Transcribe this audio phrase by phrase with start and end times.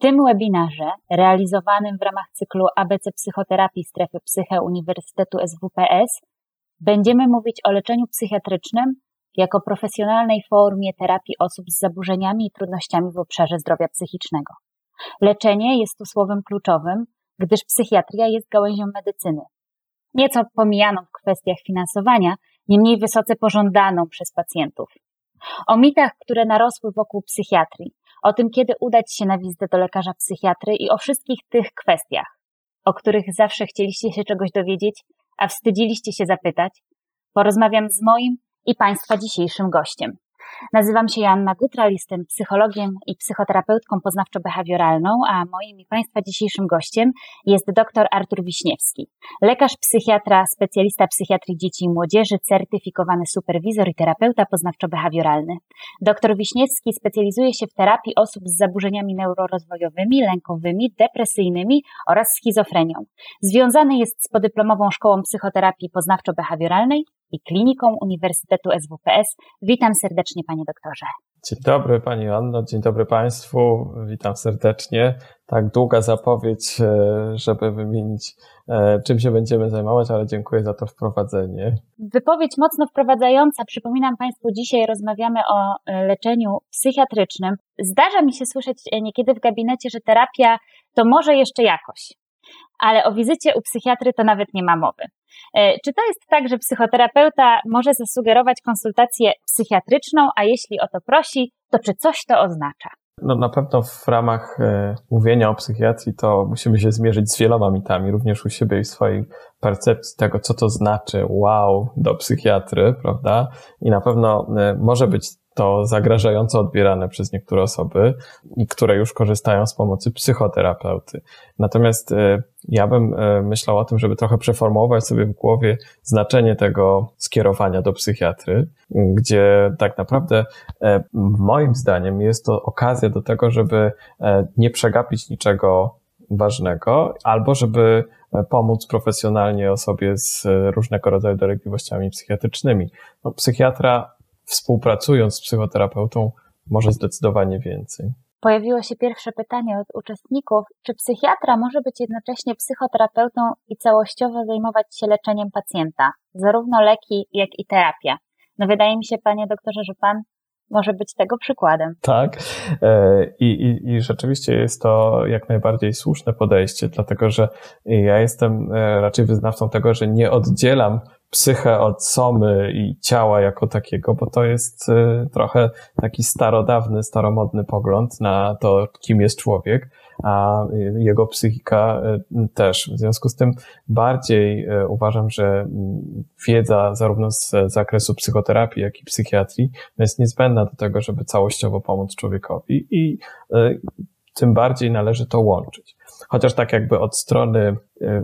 [0.00, 6.20] tym webinarze, realizowanym w ramach cyklu ABC Psychoterapii Strefy Psyche Uniwersytetu SWPS,
[6.80, 8.94] będziemy mówić o leczeniu psychiatrycznym
[9.36, 14.54] jako profesjonalnej formie terapii osób z zaburzeniami i trudnościami w obszarze zdrowia psychicznego.
[15.20, 17.04] Leczenie jest tu słowem kluczowym,
[17.38, 19.42] gdyż psychiatria jest gałęzią medycyny.
[20.14, 22.34] Nieco pomijaną w kwestiach finansowania,
[22.68, 24.88] niemniej wysoce pożądaną przez pacjentów.
[25.66, 27.92] O mitach, które narosły wokół psychiatrii,
[28.22, 32.38] o tym, kiedy udać się na wizytę do lekarza psychiatry i o wszystkich tych kwestiach,
[32.84, 35.04] o których zawsze chcieliście się czegoś dowiedzieć,
[35.38, 36.72] a wstydziliście się zapytać,
[37.32, 38.36] porozmawiam z moim
[38.66, 40.10] i Państwa dzisiejszym gościem.
[40.72, 47.10] Nazywam się Joanna Gutral, jestem psychologiem i psychoterapeutką poznawczo-behawioralną, a moim i Państwa dzisiejszym gościem
[47.46, 49.08] jest dr Artur Wiśniewski,
[49.42, 55.56] lekarz psychiatra, specjalista psychiatrii dzieci i młodzieży, certyfikowany superwizor i terapeuta poznawczo-behawioralny.
[56.00, 62.94] Dr Wiśniewski specjalizuje się w terapii osób z zaburzeniami neurorozwojowymi, lękowymi, depresyjnymi oraz schizofrenią.
[63.42, 67.00] Związany jest z podyplomową szkołą psychoterapii poznawczo-behawioralnej
[67.32, 69.36] i kliniką Uniwersytetu SWPS.
[69.62, 71.06] Witam serdecznie, panie doktorze.
[71.48, 75.14] Dzień dobry Pani Anno, dzień dobry Państwu, witam serdecznie.
[75.46, 76.92] Tak długa zapowiedź, e,
[77.34, 78.34] żeby wymienić,
[78.68, 81.74] e, czym się będziemy zajmować, ale dziękuję za to wprowadzenie.
[81.98, 83.64] Wypowiedź mocno wprowadzająca.
[83.64, 87.54] Przypominam Państwu, dzisiaj rozmawiamy o e, leczeniu psychiatrycznym.
[87.78, 90.58] Zdarza mi się słyszeć niekiedy w gabinecie, że terapia
[90.94, 92.12] to może jeszcze jakoś
[92.80, 95.04] ale o wizycie u psychiatry to nawet nie ma mowy.
[95.54, 100.98] E, czy to jest tak, że psychoterapeuta może zasugerować konsultację psychiatryczną, a jeśli o to
[101.06, 102.90] prosi, to czy coś to oznacza?
[103.22, 107.70] No na pewno w ramach e, mówienia o psychiatrii to musimy się zmierzyć z wieloma
[107.70, 109.24] mitami, również u siebie i swojej
[109.60, 113.48] percepcji tego, co to znaczy wow do psychiatry, prawda?
[113.80, 115.28] I na pewno e, może być
[115.60, 118.14] to zagrażająco odbierane przez niektóre osoby,
[118.68, 121.20] które już korzystają z pomocy psychoterapeuty.
[121.58, 126.56] Natomiast e, ja bym e, myślał o tym, żeby trochę przeformułować sobie w głowie znaczenie
[126.56, 130.44] tego skierowania do psychiatry, gdzie tak naprawdę
[130.82, 131.04] e,
[131.38, 133.92] moim zdaniem jest to okazja do tego, żeby
[134.56, 135.94] nie przegapić niczego
[136.30, 138.04] ważnego, albo żeby
[138.50, 142.90] pomóc profesjonalnie osobie z różnego rodzaju dolegliwościami psychiatrycznymi.
[143.24, 144.19] No, psychiatra
[144.50, 146.30] współpracując z psychoterapeutą
[146.70, 148.06] może zdecydowanie więcej.
[148.40, 154.86] Pojawiło się pierwsze pytanie od uczestników, czy psychiatra może być jednocześnie psychoterapeutą i całościowo zajmować
[154.98, 158.16] się leczeniem pacjenta, zarówno leki, jak i terapia?
[158.58, 160.22] No wydaje mi się, panie doktorze, że pan
[160.70, 161.94] może być tego przykładem.
[162.00, 162.38] Tak.
[162.82, 167.48] E, I, i, I rzeczywiście jest to jak najbardziej słuszne podejście, dlatego że
[167.84, 171.00] ja jestem e, raczej wyznawcą tego, że nie oddzielam
[171.30, 175.70] psychę od somy i ciała jako takiego, bo to jest y, trochę
[176.00, 179.90] taki starodawny, staromodny pogląd na to, kim jest człowiek,
[180.22, 180.64] a
[180.98, 182.02] jego psychika
[182.32, 182.90] y, też.
[182.94, 183.52] W związku z tym
[183.88, 190.64] bardziej y, uważam, że mm, wiedza zarówno z zakresu psychoterapii, jak i psychiatrii jest niezbędna
[190.64, 193.18] do tego, żeby całościowo pomóc człowiekowi i
[194.34, 195.96] tym bardziej należy to łączyć.
[196.28, 197.76] Chociaż tak jakby od strony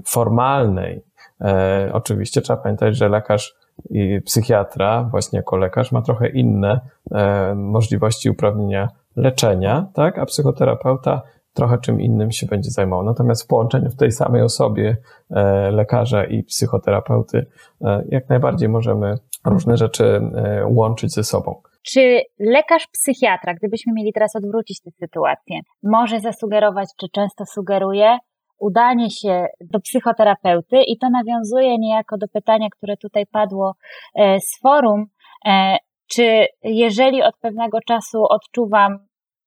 [0.04, 1.02] formalnej,
[1.40, 3.54] E, oczywiście trzeba pamiętać, że lekarz
[3.90, 6.80] i psychiatra, właśnie jako lekarz, ma trochę inne
[7.10, 10.18] e, możliwości uprawnienia leczenia, tak?
[10.18, 13.04] A psychoterapeuta trochę czym innym się będzie zajmował.
[13.04, 14.96] Natomiast w połączeniu w tej samej osobie
[15.30, 17.46] e, lekarza i psychoterapeuty
[18.08, 19.14] jak najbardziej możemy
[19.44, 20.20] różne rzeczy
[20.64, 21.62] łączyć ze sobą.
[21.82, 28.18] Czy lekarz psychiatra, gdybyśmy mieli teraz odwrócić tę sytuację, może zasugerować, czy często sugeruje,
[28.58, 33.72] udanie się do psychoterapeuty i to nawiązuje niejako do pytania, które tutaj padło
[34.14, 35.04] e, z forum,
[35.46, 35.76] e,
[36.08, 38.98] czy jeżeli od pewnego czasu odczuwam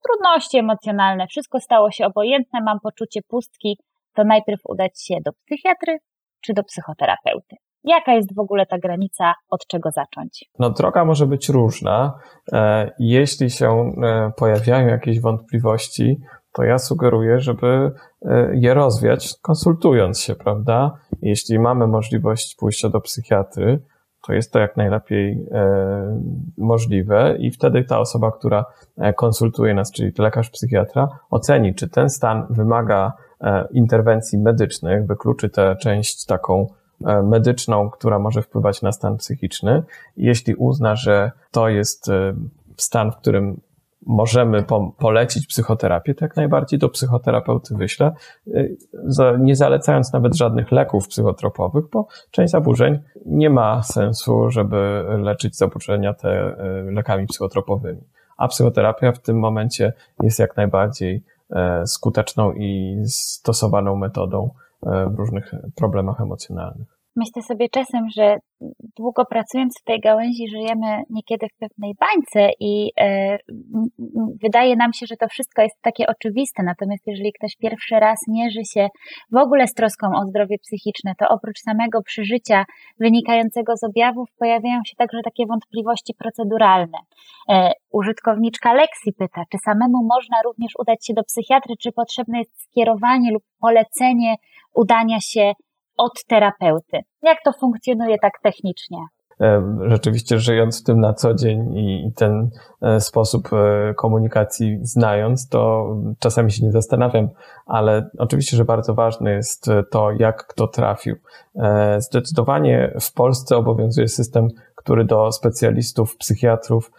[0.07, 3.77] trudności emocjonalne, wszystko stało się obojętne, mam poczucie pustki,
[4.15, 5.97] to najpierw udać się do psychiatry
[6.41, 7.55] czy do psychoterapeuty?
[7.83, 10.45] Jaka jest w ogóle ta granica, od czego zacząć?
[10.59, 12.19] No, droga może być różna.
[12.53, 13.91] E, jeśli się
[14.37, 16.17] pojawiają jakieś wątpliwości,
[16.53, 17.91] to ja sugeruję, żeby
[18.21, 20.91] e, je rozwiać, konsultując się, prawda?
[21.21, 23.79] Jeśli mamy możliwość pójścia do psychiatry,
[24.27, 26.21] to jest to jak najlepiej e,
[26.57, 28.65] możliwe i wtedy ta osoba, która
[28.97, 33.13] e, konsultuje nas, czyli lekarz psychiatra, oceni, czy ten stan wymaga
[33.71, 36.67] interwencji medycznych, wykluczy tę część taką
[37.23, 39.83] medyczną, która może wpływać na stan psychiczny.
[40.17, 42.11] Jeśli uzna, że to jest
[42.77, 43.61] stan, w którym
[44.09, 48.11] możemy po, polecić psychoterapię, to jak najbardziej do psychoterapeuty wyślę,
[48.47, 48.77] y,
[49.39, 56.13] nie zalecając nawet żadnych leków psychotropowych, bo część zaburzeń nie ma sensu, żeby leczyć zaburzenia
[56.13, 56.55] te
[56.87, 58.01] y, lekami psychotropowymi.
[58.37, 61.23] A psychoterapia w tym momencie jest jak najbardziej
[61.85, 64.49] skuteczną i stosowaną metodą
[64.83, 66.98] w różnych problemach emocjonalnych.
[67.19, 68.37] Myślę sobie czasem, że
[68.97, 73.37] długo pracując w tej gałęzi żyjemy niekiedy w pewnej bańce i e,
[74.43, 76.63] wydaje nam się, że to wszystko jest takie oczywiste.
[76.63, 78.87] Natomiast jeżeli ktoś pierwszy raz mierzy się
[79.31, 82.65] w ogóle z troską o zdrowie psychiczne, to oprócz samego przeżycia
[82.99, 86.97] wynikającego z objawów pojawiają się także takie wątpliwości proceduralne.
[87.49, 92.61] E, użytkowniczka Lexi pyta, czy samemu można również udać się do psychiatry, czy potrzebne jest
[92.61, 94.35] skierowanie lub polecenie
[94.73, 95.53] udania się
[95.99, 96.99] od terapeuty.
[97.21, 98.97] Jak to funkcjonuje tak technicznie?
[99.41, 102.49] E, rzeczywiście żyjąc w tym na co dzień i ten
[102.81, 105.87] e, sposób e, komunikacji znając, to
[106.19, 107.29] czasami się nie zastanawiam,
[107.65, 111.15] ale oczywiście, że bardzo ważne jest to, jak kto trafił.
[111.97, 116.91] Zdecydowanie w Polsce obowiązuje system, który do specjalistów, psychiatrów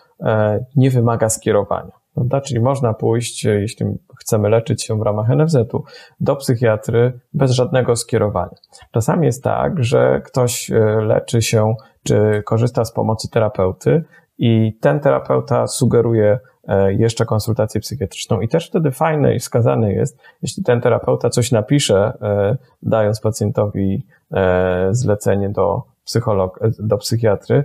[0.77, 2.00] nie wymaga skierowania.
[2.15, 2.41] Prawda?
[2.41, 3.87] Czyli można pójść, jeśli
[4.21, 5.85] chcemy leczyć się w ramach NFZ-u,
[6.21, 8.55] do psychiatry bez żadnego skierowania.
[8.93, 14.05] Czasami jest tak, że ktoś e, leczy się czy korzysta z pomocy terapeuty
[14.39, 18.41] i ten terapeuta sugeruje e, jeszcze konsultację psychiatryczną.
[18.41, 24.07] I też wtedy fajne i wskazane jest, jeśli ten terapeuta coś napisze, e, dając pacjentowi
[24.91, 27.65] zlecenie do psycholog, do psychiatry,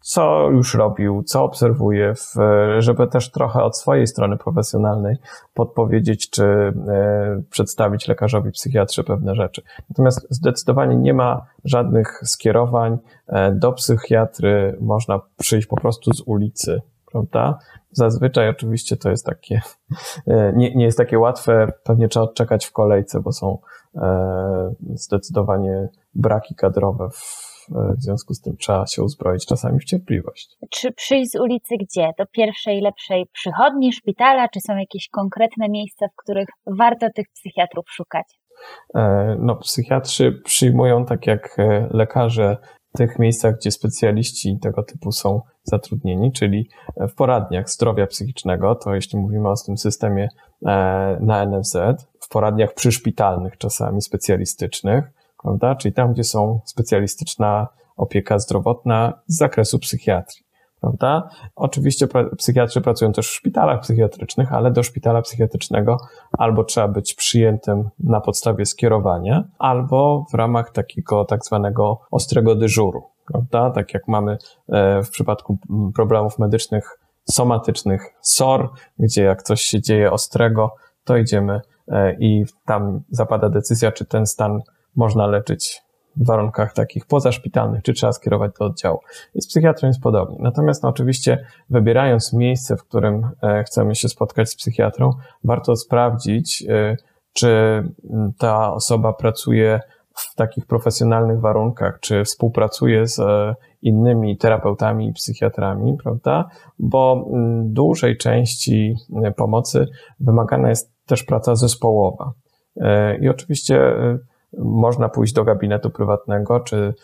[0.00, 2.34] co już robił, co obserwuje, w,
[2.78, 5.16] żeby też trochę od swojej strony profesjonalnej
[5.54, 6.72] podpowiedzieć, czy e,
[7.50, 9.62] przedstawić lekarzowi psychiatrze pewne rzeczy.
[9.90, 12.98] Natomiast zdecydowanie nie ma żadnych skierowań
[13.28, 16.80] e, do psychiatry, można przyjść po prostu z ulicy,
[17.12, 17.58] prawda?
[17.90, 19.60] Zazwyczaj oczywiście to jest takie,
[20.26, 23.58] e, nie, nie jest takie łatwe, pewnie trzeba odczekać w kolejce, bo są
[24.94, 27.51] zdecydowanie braki kadrowe w
[27.98, 30.56] w związku z tym trzeba się uzbroić czasami w cierpliwość.
[30.70, 32.10] Czy przyjść z ulicy gdzie?
[32.18, 34.48] Do pierwszej, lepszej przychodni, szpitala?
[34.48, 36.48] Czy są jakieś konkretne miejsca, w których
[36.78, 38.26] warto tych psychiatrów szukać?
[38.94, 42.56] E, no, psychiatrzy przyjmują, tak jak e, lekarze,
[42.94, 48.94] w tych miejscach, gdzie specjaliści tego typu są zatrudnieni, czyli w poradniach zdrowia psychicznego, to
[48.94, 50.28] jeśli mówimy o tym systemie
[50.66, 51.76] e, na NFZ,
[52.20, 55.04] w poradniach przyszpitalnych, czasami specjalistycznych,
[55.42, 55.74] prawda?
[55.74, 60.44] Czyli tam, gdzie są specjalistyczna opieka zdrowotna z zakresu psychiatrii,
[60.80, 61.28] prawda?
[61.56, 62.08] Oczywiście
[62.38, 65.96] psychiatrzy pracują też w szpitalach psychiatrycznych, ale do szpitala psychiatrycznego
[66.38, 73.02] albo trzeba być przyjętym na podstawie skierowania, albo w ramach takiego tak zwanego ostrego dyżuru,
[73.26, 73.70] prawda?
[73.70, 75.58] Tak jak mamy e, w przypadku
[75.94, 76.98] problemów medycznych
[77.30, 80.74] somatycznych SOR, gdzie jak coś się dzieje ostrego,
[81.04, 84.62] to idziemy e, i tam zapada decyzja, czy ten stan
[84.96, 85.82] można leczyć
[86.16, 88.98] w warunkach takich pozaszpitalnych, czy trzeba skierować do oddziału.
[89.34, 90.36] I z psychiatrą jest podobnie.
[90.40, 95.10] Natomiast no, oczywiście wybierając miejsce, w którym e, chcemy się spotkać z psychiatrą,
[95.44, 96.96] warto sprawdzić, e,
[97.32, 97.82] czy
[98.38, 99.80] ta osoba pracuje
[100.14, 106.48] w takich profesjonalnych warunkach, czy współpracuje z e, innymi terapeutami i psychiatrami, prawda?
[106.78, 107.26] Bo
[107.64, 108.94] dużej części
[109.36, 109.86] pomocy
[110.20, 112.32] wymagana jest też praca zespołowa.
[113.20, 113.94] I oczywiście
[114.58, 116.94] można pójść do gabinetu prywatnego, czy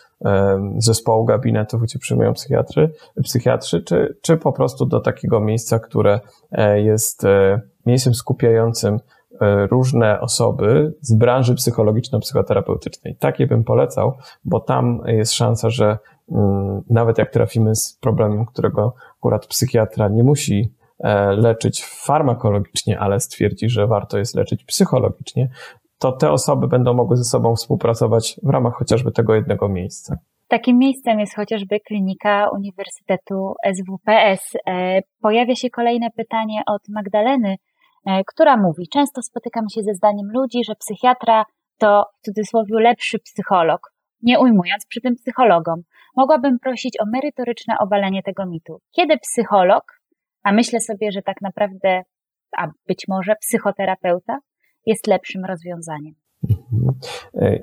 [0.77, 2.93] zespołu gabinetów, gdzie przyjmują psychiatry,
[3.23, 6.19] psychiatrzy, czy, czy po prostu do takiego miejsca, które
[6.51, 8.99] e, jest e, miejscem skupiającym
[9.41, 13.15] e, różne osoby z branży psychologiczno-psychoterapeutycznej.
[13.19, 14.13] Takie bym polecał,
[14.45, 15.97] bo tam jest szansa, że
[16.31, 20.73] mm, nawet jak trafimy z problemem, którego akurat psychiatra nie musi
[21.37, 25.49] leczyć farmakologicznie, ale stwierdzi, że warto jest leczyć psychologicznie,
[25.99, 30.17] to te osoby będą mogły ze sobą współpracować w ramach chociażby tego jednego miejsca.
[30.47, 34.55] Takim miejscem jest chociażby klinika Uniwersytetu SWPS.
[34.67, 37.55] E, pojawia się kolejne pytanie od Magdaleny,
[38.05, 41.45] e, która mówi: Często spotykam się ze zdaniem ludzi, że psychiatra
[41.77, 45.81] to w cudzysłowie lepszy psycholog, nie ujmując przy tym psychologom.
[46.15, 48.79] Mogłabym prosić o merytoryczne obalenie tego mitu.
[48.91, 49.83] Kiedy psycholog,
[50.43, 52.03] a myślę sobie, że tak naprawdę,
[52.57, 54.39] a być może psychoterapeuta,
[54.89, 56.13] jest lepszym rozwiązaniem.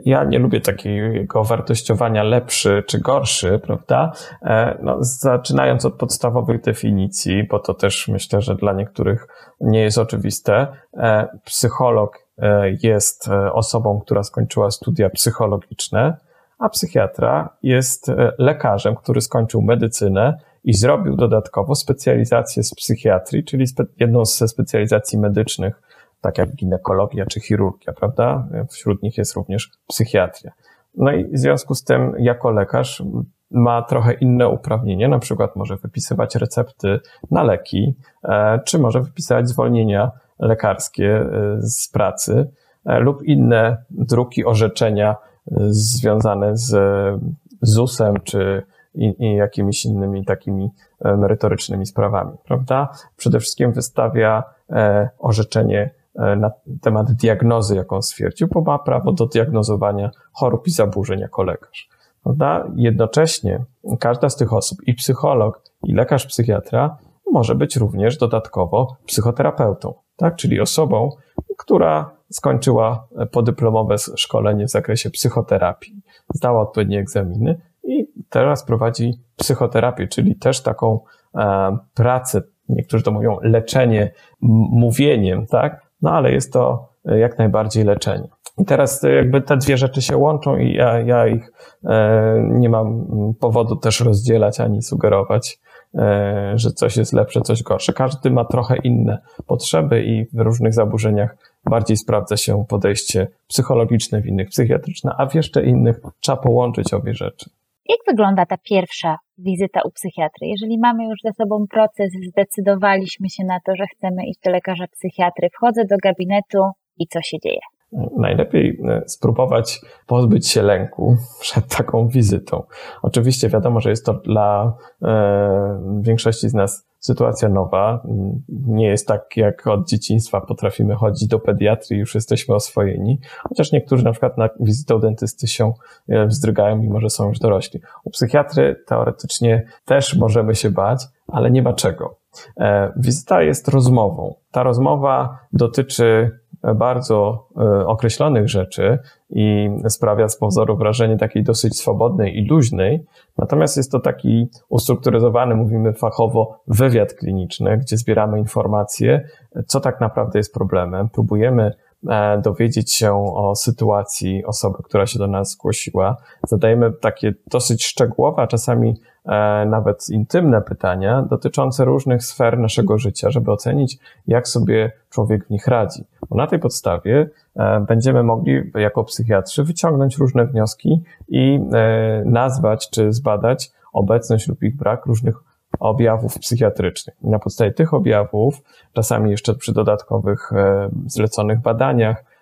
[0.05, 4.13] Ja nie lubię takiego wartościowania lepszy czy gorszy, prawda?
[4.43, 9.27] E, no, zaczynając od podstawowych definicji, bo to też myślę, że dla niektórych
[9.61, 10.67] nie jest oczywiste.
[10.95, 16.17] E, psycholog e, jest osobą, która skończyła studia psychologiczne,
[16.59, 23.65] a psychiatra jest lekarzem, który skończył medycynę i zrobił dodatkowo specjalizację z psychiatrii, czyli
[24.01, 25.83] jedną ze specjalizacji medycznych
[26.21, 28.49] tak jak ginekologia czy chirurgia, prawda?
[28.71, 30.53] Wśród nich jest również psychiatria.
[30.95, 33.03] No i w związku z tym, jako lekarz,
[33.51, 37.95] ma trochę inne uprawnienie, na przykład może wypisywać recepty na leki,
[38.25, 41.27] e, czy może wypisywać zwolnienia lekarskie
[41.59, 42.51] z pracy
[42.85, 45.17] lub inne druki orzeczenia
[45.69, 46.75] związane z
[47.63, 48.63] ZUS-em czy
[49.19, 50.71] jakimiś innymi takimi
[51.05, 52.89] merytorycznymi sprawami, prawda?
[53.17, 54.45] Przede wszystkim wystawia
[55.19, 56.51] orzeczenie E, na
[56.83, 61.89] temat diagnozy, jaką stwierdził, bo ma prawo do diagnozowania chorób i zaburzeń jako lekarz.
[62.23, 62.67] Prawda?
[62.77, 63.65] Jednocześnie
[64.01, 66.97] każda z tych osób, i psycholog, i lekarz psychiatra,
[67.33, 70.37] może być również dodatkowo psychoterapeutą, tak?
[70.37, 71.11] czyli osobą,
[71.57, 76.03] która skończyła podyplomowe szkolenie w zakresie psychoterapii,
[76.35, 81.01] zdała odpowiednie egzaminy i teraz prowadzi psychoterapię, czyli też taką
[81.35, 85.86] e, pracę, niektórzy to mówią leczenie mówieniem, tak?
[86.03, 88.29] No ale jest to e, jak najbardziej leczenie.
[88.59, 91.53] I teraz e, jakby te dwie rzeczy się łączą i ja, ja ich
[91.85, 93.07] e, nie mam
[93.41, 95.59] powodu też rozdzielać ani sugerować,
[96.55, 97.93] że coś jest lepsze, coś gorsze.
[97.93, 104.27] Każdy ma trochę inne potrzeby i w różnych zaburzeniach bardziej sprawdza się podejście psychologiczne, w
[104.27, 107.51] innych psychiatryczne, a w jeszcze innych trzeba połączyć obie rzeczy.
[107.89, 110.47] Jak wygląda ta pierwsza wizyta u psychiatry?
[110.47, 114.87] Jeżeli mamy już za sobą proces, zdecydowaliśmy się na to, że chcemy iść do lekarza
[114.87, 116.59] psychiatry, wchodzę do gabinetu
[116.99, 117.61] i co się dzieje?
[118.17, 122.63] Najlepiej e, spróbować pozbyć się lęku przed taką wizytą.
[123.03, 124.73] Oczywiście wiadomo, że jest to dla
[125.03, 128.03] e, większości z nas sytuacja nowa.
[128.67, 133.21] Nie jest tak, jak od dzieciństwa potrafimy chodzić do pediatrii, już jesteśmy oswojeni.
[133.49, 135.73] Chociaż niektórzy na przykład na wizytę u dentysty się
[136.09, 137.81] e, wzdrygają, mimo że są już dorośli.
[138.05, 142.19] U psychiatry teoretycznie też możemy się bać, ale nie ma czego.
[142.97, 144.35] Wizyta jest rozmową.
[144.51, 146.39] Ta rozmowa dotyczy
[146.75, 148.99] bardzo e, określonych rzeczy
[149.31, 153.05] i sprawia z pozoru wrażenie takiej dosyć swobodnej i luźnej.
[153.39, 159.29] Natomiast jest to taki ustrukturyzowany, mówimy fachowo, wywiad kliniczny, gdzie zbieramy informacje,
[159.67, 161.09] co tak naprawdę jest problemem.
[161.09, 161.73] Próbujemy
[162.09, 166.17] e, dowiedzieć się o sytuacji osoby, która się do nas zgłosiła.
[166.49, 168.95] Zadajemy takie dosyć szczegółowe, a czasami
[169.67, 175.67] nawet intymne pytania dotyczące różnych sfer naszego życia, żeby ocenić, jak sobie człowiek w nich
[175.67, 176.05] radzi.
[176.31, 182.91] Bo na tej podstawie e, będziemy mogli jako psychiatrzy wyciągnąć różne wnioski i e, nazwać
[182.91, 185.37] czy zbadać obecność lub ich brak różnych
[185.81, 187.17] objawów psychiatrycznych.
[187.23, 190.51] I na podstawie tych objawów, czasami jeszcze przy dodatkowych
[191.07, 192.36] zleconych badaniach, E,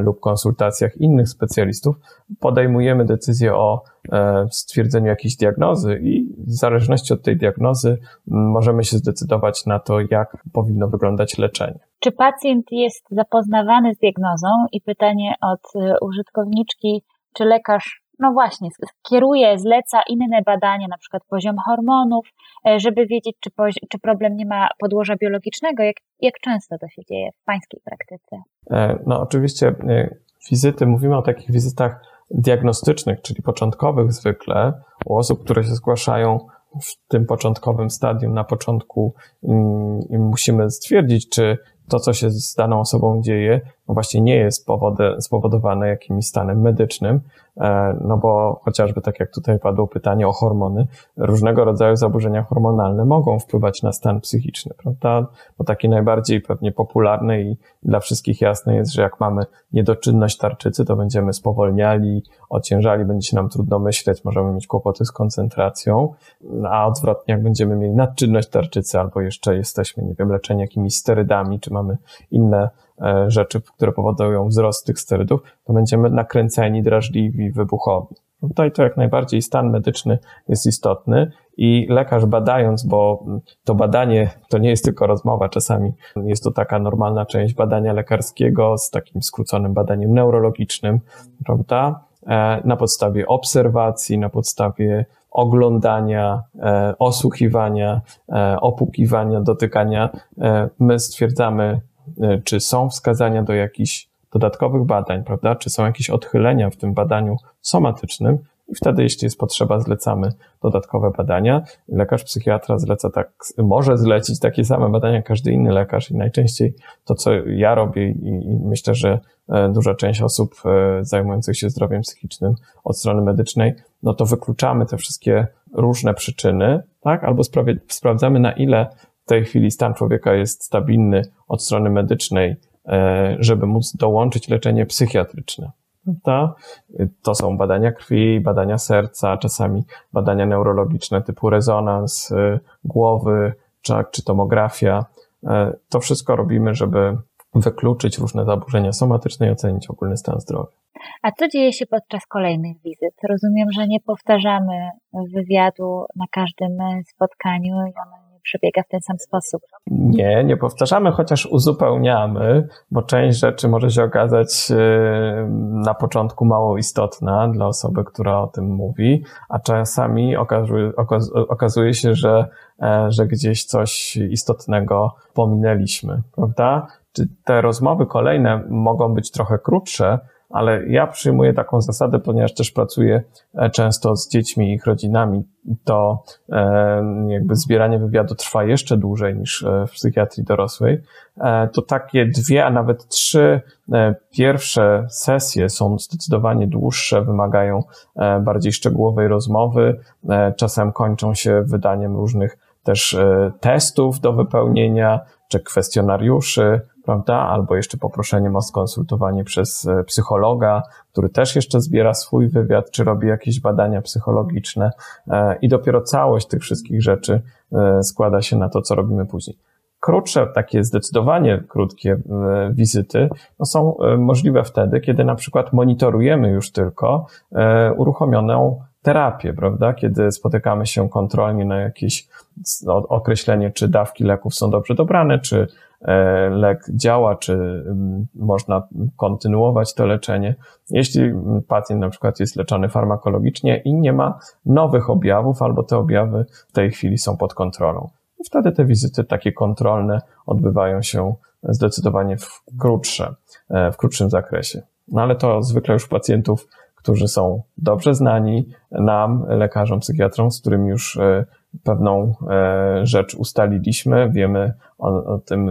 [0.00, 1.96] lub konsultacjach innych specjalistów
[2.40, 3.82] podejmujemy decyzję o
[4.12, 10.00] e, stwierdzeniu jakiejś diagnozy i w zależności od tej diagnozy możemy się zdecydować na to,
[10.10, 11.78] jak powinno wyglądać leczenie.
[12.00, 18.68] Czy pacjent jest zapoznawany z diagnozą i pytanie od e, użytkowniczki, czy lekarz no właśnie,
[19.10, 22.28] kieruje, zleca inne badania, na przykład poziom hormonów,
[22.66, 23.50] e, żeby wiedzieć, czy,
[23.88, 25.82] czy problem nie ma podłoża biologicznego.
[25.82, 28.42] Jak, jak często to się dzieje w pańskiej praktyce?
[28.70, 30.14] E, no oczywiście e,
[30.50, 34.72] wizyty, mówimy o takich wizytach diagnostycznych, czyli początkowych zwykle,
[35.06, 36.38] u osób, które się zgłaszają
[36.82, 41.58] w tym początkowym stadium, na początku mm, i musimy stwierdzić, czy
[41.88, 44.66] to, co się z daną osobą dzieje, no właśnie nie jest
[45.18, 47.20] spowodowane jakimś stanem medycznym,
[48.00, 50.86] no bo chociażby tak jak tutaj padło pytanie o hormony,
[51.16, 55.26] różnego rodzaju zaburzenia hormonalne mogą wpływać na stan psychiczny, prawda?
[55.58, 60.84] Bo taki najbardziej pewnie popularny i dla wszystkich jasne jest, że jak mamy niedoczynność tarczycy,
[60.84, 66.14] to będziemy spowolniali, ociężali, będzie się nam trudno myśleć, możemy mieć kłopoty z koncentracją,
[66.70, 71.60] a odwrotnie, jak będziemy mieli nadczynność tarczycy albo jeszcze jesteśmy, nie wiem, leczeni jakimiś sterydami,
[71.60, 71.96] czy mamy
[72.30, 72.87] inne E,
[73.26, 78.14] rzeczy, które powodują wzrost tych sterydów, to będziemy nakręceni, drażliwi, wybuchowi.
[78.40, 83.24] Tutaj to jak najbardziej stan medyczny jest istotny i lekarz badając, bo
[83.64, 88.78] to badanie to nie jest tylko rozmowa, czasami jest to taka normalna część badania lekarskiego
[88.78, 91.00] z takim skróconym badaniem neurologicznym,
[91.46, 92.00] prawda?
[92.26, 98.00] E, na podstawie obserwacji, na podstawie oglądania, e, osłuchiwania,
[98.60, 100.10] opukiwania, dotykania,
[100.78, 101.87] my stwierdzamy E,
[102.44, 105.54] czy są wskazania do jakichś dodatkowych badań, prawda?
[105.54, 108.38] Czy są jakieś odchylenia w tym badaniu somatycznym?
[108.68, 111.62] I wtedy, jeśli jest potrzeba, zlecamy dodatkowe badania.
[111.88, 116.74] Lekarz psychiatra zleca tak, może zlecić takie same badania jak każdy inny lekarz i najczęściej
[117.04, 122.02] to, co ja robię i, myślę, że e, duża część osób e, zajmujących się zdrowiem
[122.02, 127.24] psychicznym od strony medycznej, no to wykluczamy te wszystkie różne przyczyny, tak?
[127.24, 127.42] Albo
[127.88, 128.86] sprawdzamy, na ile
[129.28, 132.56] tej chwili stan człowieka jest stabilny od strony medycznej,
[132.86, 135.70] e, żeby móc dołączyć leczenie psychiatryczne.
[137.22, 139.82] To, są badania krwi, badania serca, czasami
[140.12, 145.04] badania neurologiczne typu rezonans e, głowy, czy, tomografia.
[145.46, 147.16] E, to wszystko robimy, żeby
[147.54, 150.76] wykluczyć różne zaburzenia somatyczne i ocenić ogólny stan zdrowia.
[151.22, 153.14] A co dzieje się podczas kolejnych wizyt?
[153.28, 154.90] Rozumiem, że nie powtarzamy
[155.34, 156.78] wywiadu na każdym
[157.14, 157.92] spotkaniu i
[158.48, 159.62] przebiega w ten sam sposób.
[159.90, 164.76] Nie, nie powtarzamy, chociaż uzupełniamy, bo część rzeczy może się okazać e,
[165.84, 170.92] na początku mało istotna dla osoby, która o tym mówi, a czasami okazuje,
[171.48, 172.48] okazuje się, że,
[172.82, 176.86] e, że gdzieś coś istotnego pominęliśmy, prawda?
[177.12, 180.18] Czy te rozmowy kolejne mogą być trochę krótsze,
[180.50, 183.22] ale ja przyjmuję taką zasadę, ponieważ też pracuję
[183.54, 185.42] e, często z dziećmi i ich rodzinami,
[185.84, 191.02] to e, jakby zbieranie wywiadu trwa jeszcze dłużej niż e, w psychiatrii dorosłej.
[191.72, 193.60] To takie dwie, a nawet trzy
[194.30, 197.82] pierwsze sesje są zdecydowanie dłuższe, wymagają
[198.40, 200.00] bardziej szczegółowej rozmowy,
[200.56, 203.16] czasem kończą się wydaniem różnych też
[203.60, 207.34] testów do wypełnienia, czy kwestionariuszy, prawda?
[207.34, 213.04] Albo jeszcze poproszeniem o skonsultowanie przez e, psychologa, który też jeszcze zbiera swój wywiad, czy
[213.04, 214.90] robi jakieś badania psychologiczne
[215.30, 219.58] e, i dopiero całość tych wszystkich rzeczy e, składa się na to, co robimy później.
[220.00, 222.20] Krótsze, takie zdecydowanie krótkie
[222.70, 227.26] wizyty no są możliwe wtedy, kiedy na przykład monitorujemy już tylko
[227.96, 229.94] uruchomioną terapię, prawda?
[229.94, 232.28] Kiedy spotykamy się kontrolnie na jakieś
[232.86, 235.68] no, określenie, czy dawki leków są dobrze dobrane, czy
[236.50, 240.54] lek działa, czy mm, można kontynuować to leczenie.
[240.90, 241.32] Jeśli
[241.68, 246.72] pacjent na przykład jest leczony farmakologicznie i nie ma nowych objawów, albo te objawy w
[246.72, 248.08] tej chwili są pod kontrolą.
[248.46, 253.34] Wtedy te wizyty takie kontrolne odbywają się zdecydowanie w krótsze,
[253.70, 254.82] e, w krótszym zakresie.
[255.08, 256.68] No ale to zwykle już pacjentów,
[257.08, 261.44] którzy są dobrze znani nam, lekarzom, psychiatrom, z którymi już e,
[261.84, 265.70] pewną e, rzecz ustaliliśmy, wiemy o, o tym,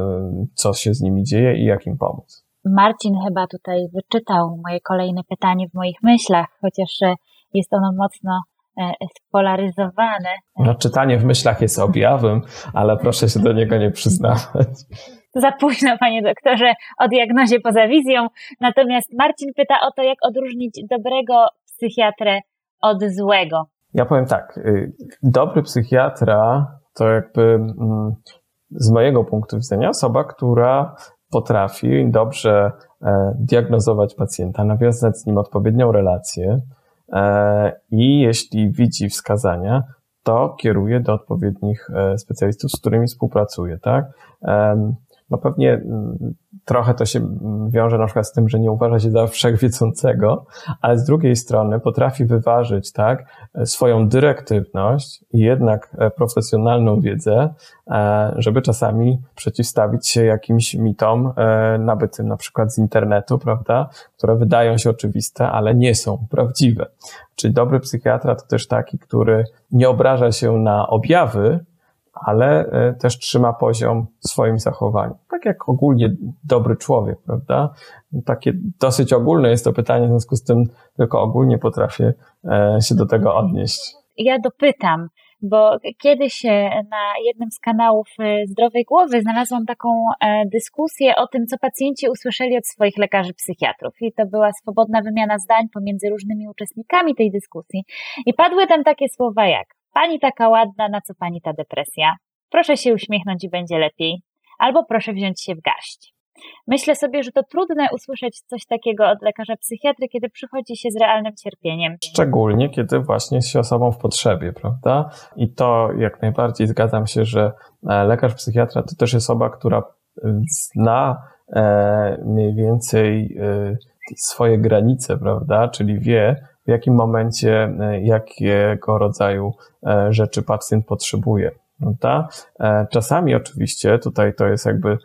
[0.54, 2.46] co się z nimi dzieje i jak im pomóc.
[2.66, 7.16] Marcin chyba tutaj wyczytał moje kolejne pytanie w moich myślach, chociaż e,
[7.54, 8.42] jest ono mocno
[8.78, 10.30] e, spolaryzowane.
[10.60, 12.42] No, czytanie w myślach jest objawem,
[12.74, 14.68] ale proszę się do niego nie przyznawać.
[15.42, 18.28] Za późno, panie doktorze, o diagnozie poza wizją.
[18.62, 22.40] Natomiast Marcin pyta o to, jak odróżnić dobrego psychiatrę
[22.82, 23.66] od złego.
[23.94, 24.92] Ja powiem tak, y,
[25.24, 28.16] dobry psychiatra to jakby mm,
[28.72, 30.96] z mojego punktu widzenia osoba, która
[31.32, 32.72] potrafi dobrze
[33.02, 36.62] e, diagnozować pacjenta, nawiązać z nim odpowiednią relację
[37.14, 39.84] e, i jeśli widzi wskazania,
[40.24, 44.06] to kieruje do odpowiednich e, specjalistów, z którymi współpracuje, tak?
[45.30, 46.34] No pewnie mm,
[46.66, 47.38] trochę to się
[47.70, 50.46] wiąże na przykład z tym, że nie uważa się za wszechwiedzącego,
[50.82, 53.26] ale z drugiej strony potrafi wyważyć, tak,
[53.66, 57.54] swoją dyrektywność i jednak e, profesjonalną wiedzę,
[57.88, 64.36] e, żeby czasami przeciwstawić się jakimś mitom e, nabytym na przykład z internetu, prawda, które
[64.36, 66.86] wydają się oczywiste, ale nie są prawdziwe.
[67.36, 71.66] Czyli dobry psychiatra to też taki, który nie obraża się na objawy,
[72.26, 75.16] ale e, też trzyma poziom swoim zachowaniu.
[75.30, 76.10] Tak jak ogólnie
[76.44, 77.74] dobry człowiek, prawda?
[78.26, 80.64] Takie dosyć ogólne jest to pytanie, w związku z tym
[80.98, 82.14] tylko ogólnie potrafię
[82.46, 83.94] e, się do tego odnieść.
[84.18, 85.08] Ja dopytam,
[85.42, 86.44] bo kiedyś
[86.92, 89.90] na jednym z kanałów e, Zdrowej Głowy znalazłam taką
[90.54, 93.94] dyskusję o tym, co pacjenci usłyszeli od swoich lekarzy psychiatrów.
[94.02, 97.84] I to była swobodna wymiana zdań pomiędzy różnymi uczestnikami tej dyskusji.
[98.26, 102.16] I padły tam takie słowa jak Pani taka ładna, na co pani ta depresja?
[102.50, 104.22] Proszę się uśmiechnąć i będzie lepiej.
[104.60, 106.14] Albo proszę wziąć się w garść.
[106.68, 111.00] Myślę sobie, że to trudne usłyszeć coś takiego od lekarza psychiatry, kiedy przychodzi się z
[111.00, 111.96] realnym cierpieniem.
[112.04, 115.10] Szczególnie, kiedy właśnie jest się osobą w potrzebie, prawda?
[115.36, 117.52] I to jak najbardziej zgadzam się, że
[117.90, 121.22] e, lekarz psychiatra to też jest osoba, która e, zna
[121.56, 123.38] e, mniej więcej
[124.16, 125.68] swoje granice, prawda?
[125.68, 129.54] Czyli wie, w jakim momencie, e, jakiego rodzaju
[129.88, 131.52] e, rzeczy pacjent potrzebuje.
[131.80, 132.28] Prawda?
[132.60, 134.98] E, czasami oczywiście, tutaj to jest jakby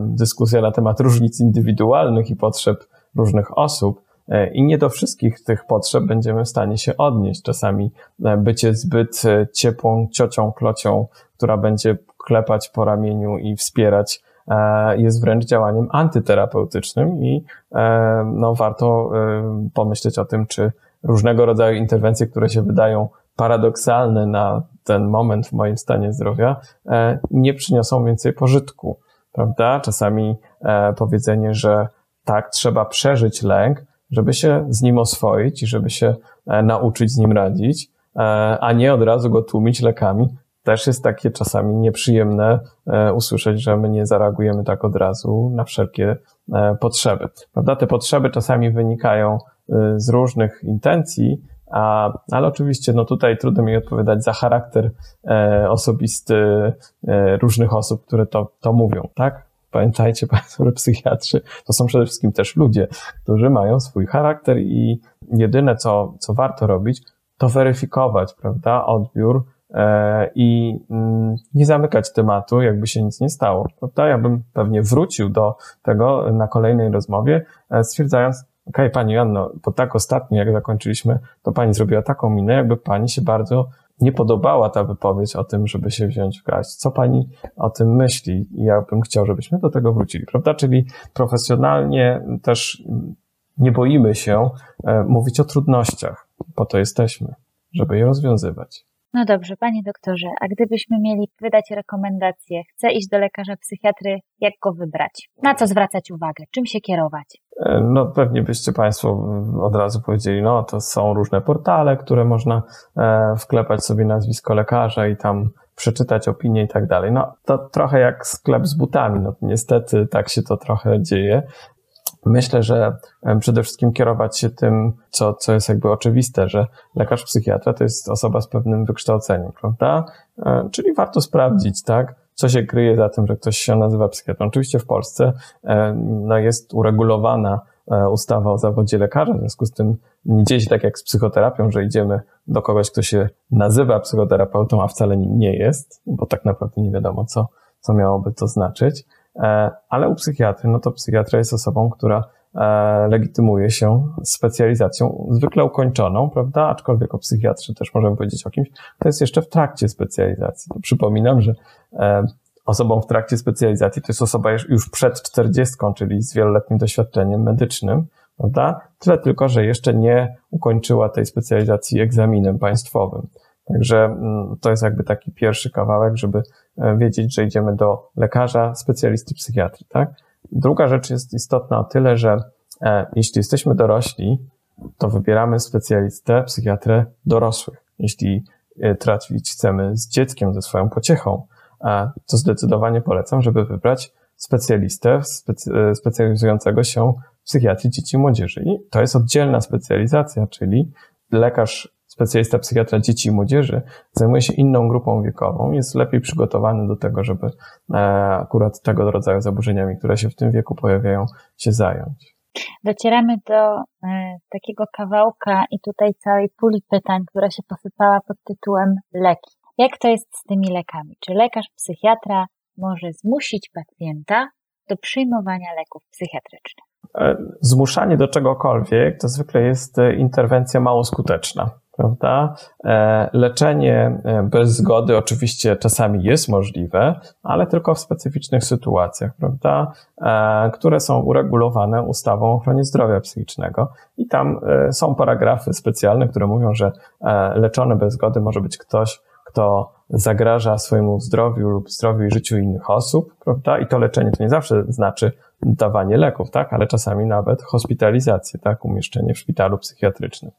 [0.00, 4.02] dyskusja na temat różnic indywidualnych i potrzeb różnych osób,
[4.52, 7.42] i nie do wszystkich tych potrzeb będziemy w stanie się odnieść.
[7.42, 7.90] Czasami
[8.38, 9.22] bycie zbyt
[9.54, 11.06] ciepłą ciocią, klocią,
[11.36, 14.22] która będzie klepać po ramieniu i wspierać,
[14.96, 17.44] jest wręcz działaniem antyterapeutycznym i
[18.24, 19.10] no, warto
[19.74, 20.72] pomyśleć o tym, czy
[21.06, 27.18] różnego rodzaju interwencje, które się wydają paradoksalne na ten moment w moim stanie zdrowia, e,
[27.30, 28.98] nie przyniosą więcej pożytku,
[29.32, 29.80] prawda?
[29.80, 31.88] Czasami e, powiedzenie, że
[32.24, 36.14] tak, trzeba przeżyć lęk, żeby się z nim oswoić i żeby się
[36.46, 37.90] e, nauczyć z nim radzić,
[38.60, 40.28] a nie od razu go tłumić lekami,
[40.62, 42.60] też jest takie czasami nieprzyjemne
[43.14, 46.16] usłyszeć, że my nie zareagujemy tak od razu na wszelkie
[46.80, 47.28] potrzeby.
[47.52, 47.76] Prawda?
[47.76, 49.38] Te potrzeby czasami wynikają
[49.96, 54.90] z różnych intencji, a, ale oczywiście, no tutaj trudno mi odpowiadać za charakter
[55.24, 56.34] e, osobisty
[57.08, 59.46] e, różnych osób, które to, to mówią, tak?
[59.70, 62.88] Pamiętajcie Państwo, że psychiatrzy to są przede wszystkim też ludzie,
[63.22, 65.00] którzy mają swój charakter i
[65.32, 67.02] jedyne, co, co warto robić,
[67.38, 73.68] to weryfikować, prawda, odbiór e, i mm, nie zamykać tematu, jakby się nic nie stało,
[73.78, 74.08] prawda?
[74.08, 79.52] Ja bym pewnie wrócił do tego na kolejnej rozmowie, e, stwierdzając, okej, okay, pani Janno,
[79.64, 83.68] bo tak ostatnio, jak zakończyliśmy, to pani zrobiła taką minę, jakby pani się bardzo
[84.00, 86.70] nie podobała ta wypowiedź o tym, żeby się wziąć w garść.
[86.74, 88.46] Co pani o tym myśli?
[88.52, 90.54] Ja bym chciał, żebyśmy do tego wrócili, prawda?
[90.54, 92.82] Czyli profesjonalnie też
[93.58, 94.50] nie boimy się
[94.84, 97.34] e, mówić o trudnościach, po to jesteśmy,
[97.72, 98.85] żeby je rozwiązywać.
[99.14, 104.52] No dobrze, panie doktorze, a gdybyśmy mieli wydać rekomendację, chcę iść do lekarza psychiatry, jak
[104.62, 105.28] go wybrać?
[105.42, 106.44] Na co zwracać uwagę?
[106.50, 107.38] Czym się kierować?
[107.60, 109.08] E, no pewnie byście Państwo
[109.62, 112.62] od razu powiedzieli, no to są różne portale, które można
[112.96, 117.12] e, wklepać sobie nazwisko lekarza i tam przeczytać opinię i tak dalej.
[117.12, 121.42] No to trochę jak sklep z butami, no niestety tak się to trochę dzieje.
[122.26, 122.96] Myślę, że
[123.40, 128.08] przede wszystkim kierować się tym, co, co jest jakby oczywiste, że lekarz psychiatra to jest
[128.08, 130.04] osoba z pewnym wykształceniem, prawda?
[130.38, 132.14] E, czyli warto sprawdzić, tak?
[132.34, 134.46] Co się kryje za tym, że ktoś się nazywa psychiatrą.
[134.46, 135.32] Oczywiście w Polsce
[135.64, 137.60] e, no, jest uregulowana
[137.90, 141.04] e, ustawa o zawodzie lekarza, w związku z tym nie dzieje się tak jak z
[141.04, 146.26] psychoterapią, że idziemy do kogoś, kto się nazywa psychoterapeutą, a wcale nim nie jest, bo
[146.26, 147.48] tak naprawdę nie wiadomo, co,
[147.80, 149.04] co miałoby to znaczyć.
[149.38, 155.64] E, ale u psychiatry, no to psychiatra jest osobą, która e, legitymuje się specjalizacją zwykle
[155.64, 156.66] ukończoną, prawda?
[156.66, 160.70] Aczkolwiek o psychiatrze też możemy powiedzieć o kimś, kto jest jeszcze w trakcie specjalizacji.
[160.74, 161.52] To przypominam, że
[161.92, 162.26] e,
[162.66, 168.06] osobą w trakcie specjalizacji to jest osoba już przed czterdziestką, czyli z wieloletnim doświadczeniem medycznym,
[168.36, 168.80] prawda?
[168.98, 173.26] Tyle tylko, że jeszcze nie ukończyła tej specjalizacji egzaminem państwowym.
[173.68, 176.42] Także mm, to jest jakby taki pierwszy kawałek, żeby
[176.96, 180.10] wiedzieć, że idziemy do lekarza, specjalisty psychiatry, tak?
[180.52, 182.36] Druga rzecz jest istotna o tyle, że
[182.82, 184.38] e, jeśli jesteśmy dorośli,
[184.98, 187.84] to wybieramy specjalistę, psychiatrę dorosłych.
[187.98, 188.44] Jeśli
[188.80, 191.46] e, trafić chcemy z dzieckiem, ze swoją pociechą,
[192.26, 195.20] to zdecydowanie polecam, żeby wybrać specjalistę
[195.94, 198.62] specjalizującego się w psychiatrii dzieci i młodzieży.
[198.66, 200.92] I to jest oddzielna specjalizacja, czyli
[201.32, 206.96] lekarz specjalista psychiatra dzieci i młodzieży zajmuje się inną grupą wiekową, jest lepiej przygotowany do
[206.96, 207.98] tego, żeby e,
[208.40, 211.26] akurat tego rodzaju zaburzeniami, które się w tym wieku pojawiają,
[211.56, 212.36] się zająć.
[212.84, 218.94] Docieramy do e, takiego kawałka i tutaj całej puli pytań, która się posypała pod tytułem
[219.14, 219.56] leki.
[219.78, 221.16] Jak to jest z tymi lekami?
[221.20, 222.46] Czy lekarz psychiatra
[222.78, 224.48] może zmusić pacjenta
[224.88, 226.86] do przyjmowania leków psychiatrycznych?
[227.18, 232.54] E, zmuszanie do czegokolwiek to zwykle jest interwencja mało skuteczna prawda?
[232.84, 239.92] E, leczenie e, bez zgody oczywiście czasami jest możliwe, ale tylko w specyficznych sytuacjach, prawda?
[240.22, 243.92] E, które są uregulowane ustawą o ochronie zdrowia psychicznego.
[244.16, 244.60] I tam
[244.92, 246.92] są paragrafy specjalne, które mówią, że
[247.54, 252.90] leczony bez zgody może być ktoś, kto zagraża swojemu zdrowiu lub zdrowiu i życiu innych
[252.90, 253.78] osób, prawda?
[253.78, 255.32] I to leczenie to nie zawsze znaczy
[255.62, 256.72] dawanie leków, tak?
[256.72, 258.84] Ale czasami nawet hospitalizację, tak?
[258.84, 260.52] Umieszczenie w szpitalu psychiatrycznym.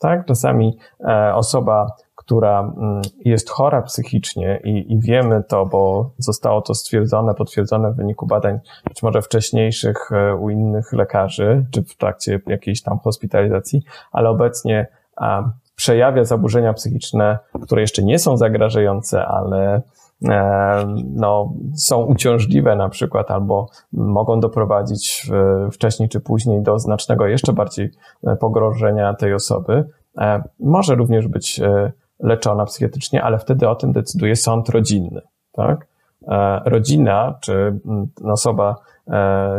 [0.00, 0.26] Tak?
[0.26, 6.74] Czasami e, osoba, która mm, jest chora psychicznie i, i, wiemy to, bo zostało to
[6.74, 8.58] stwierdzone, potwierdzone w wyniku badań
[8.88, 13.82] być może wcześniejszych e, u innych lekarzy, czy w trakcie jakiejś tam hospitalizacji,
[14.12, 14.86] ale obecnie
[15.76, 19.82] przejawia zaburzenia psychiczne, które jeszcze nie są zagrażające, ale
[21.06, 25.30] no, są uciążliwe na przykład, albo mogą doprowadzić
[25.72, 27.90] wcześniej czy później do znacznego jeszcze bardziej
[28.26, 29.84] e, pogrążenia tej osoby.
[30.18, 31.60] E, może również być
[32.20, 35.20] leczona psychiatrycznie, ale wtedy o tym decyduje sąd rodzinny.
[35.52, 35.86] Tak?
[36.64, 37.80] Rodzina, czy
[38.24, 38.76] osoba,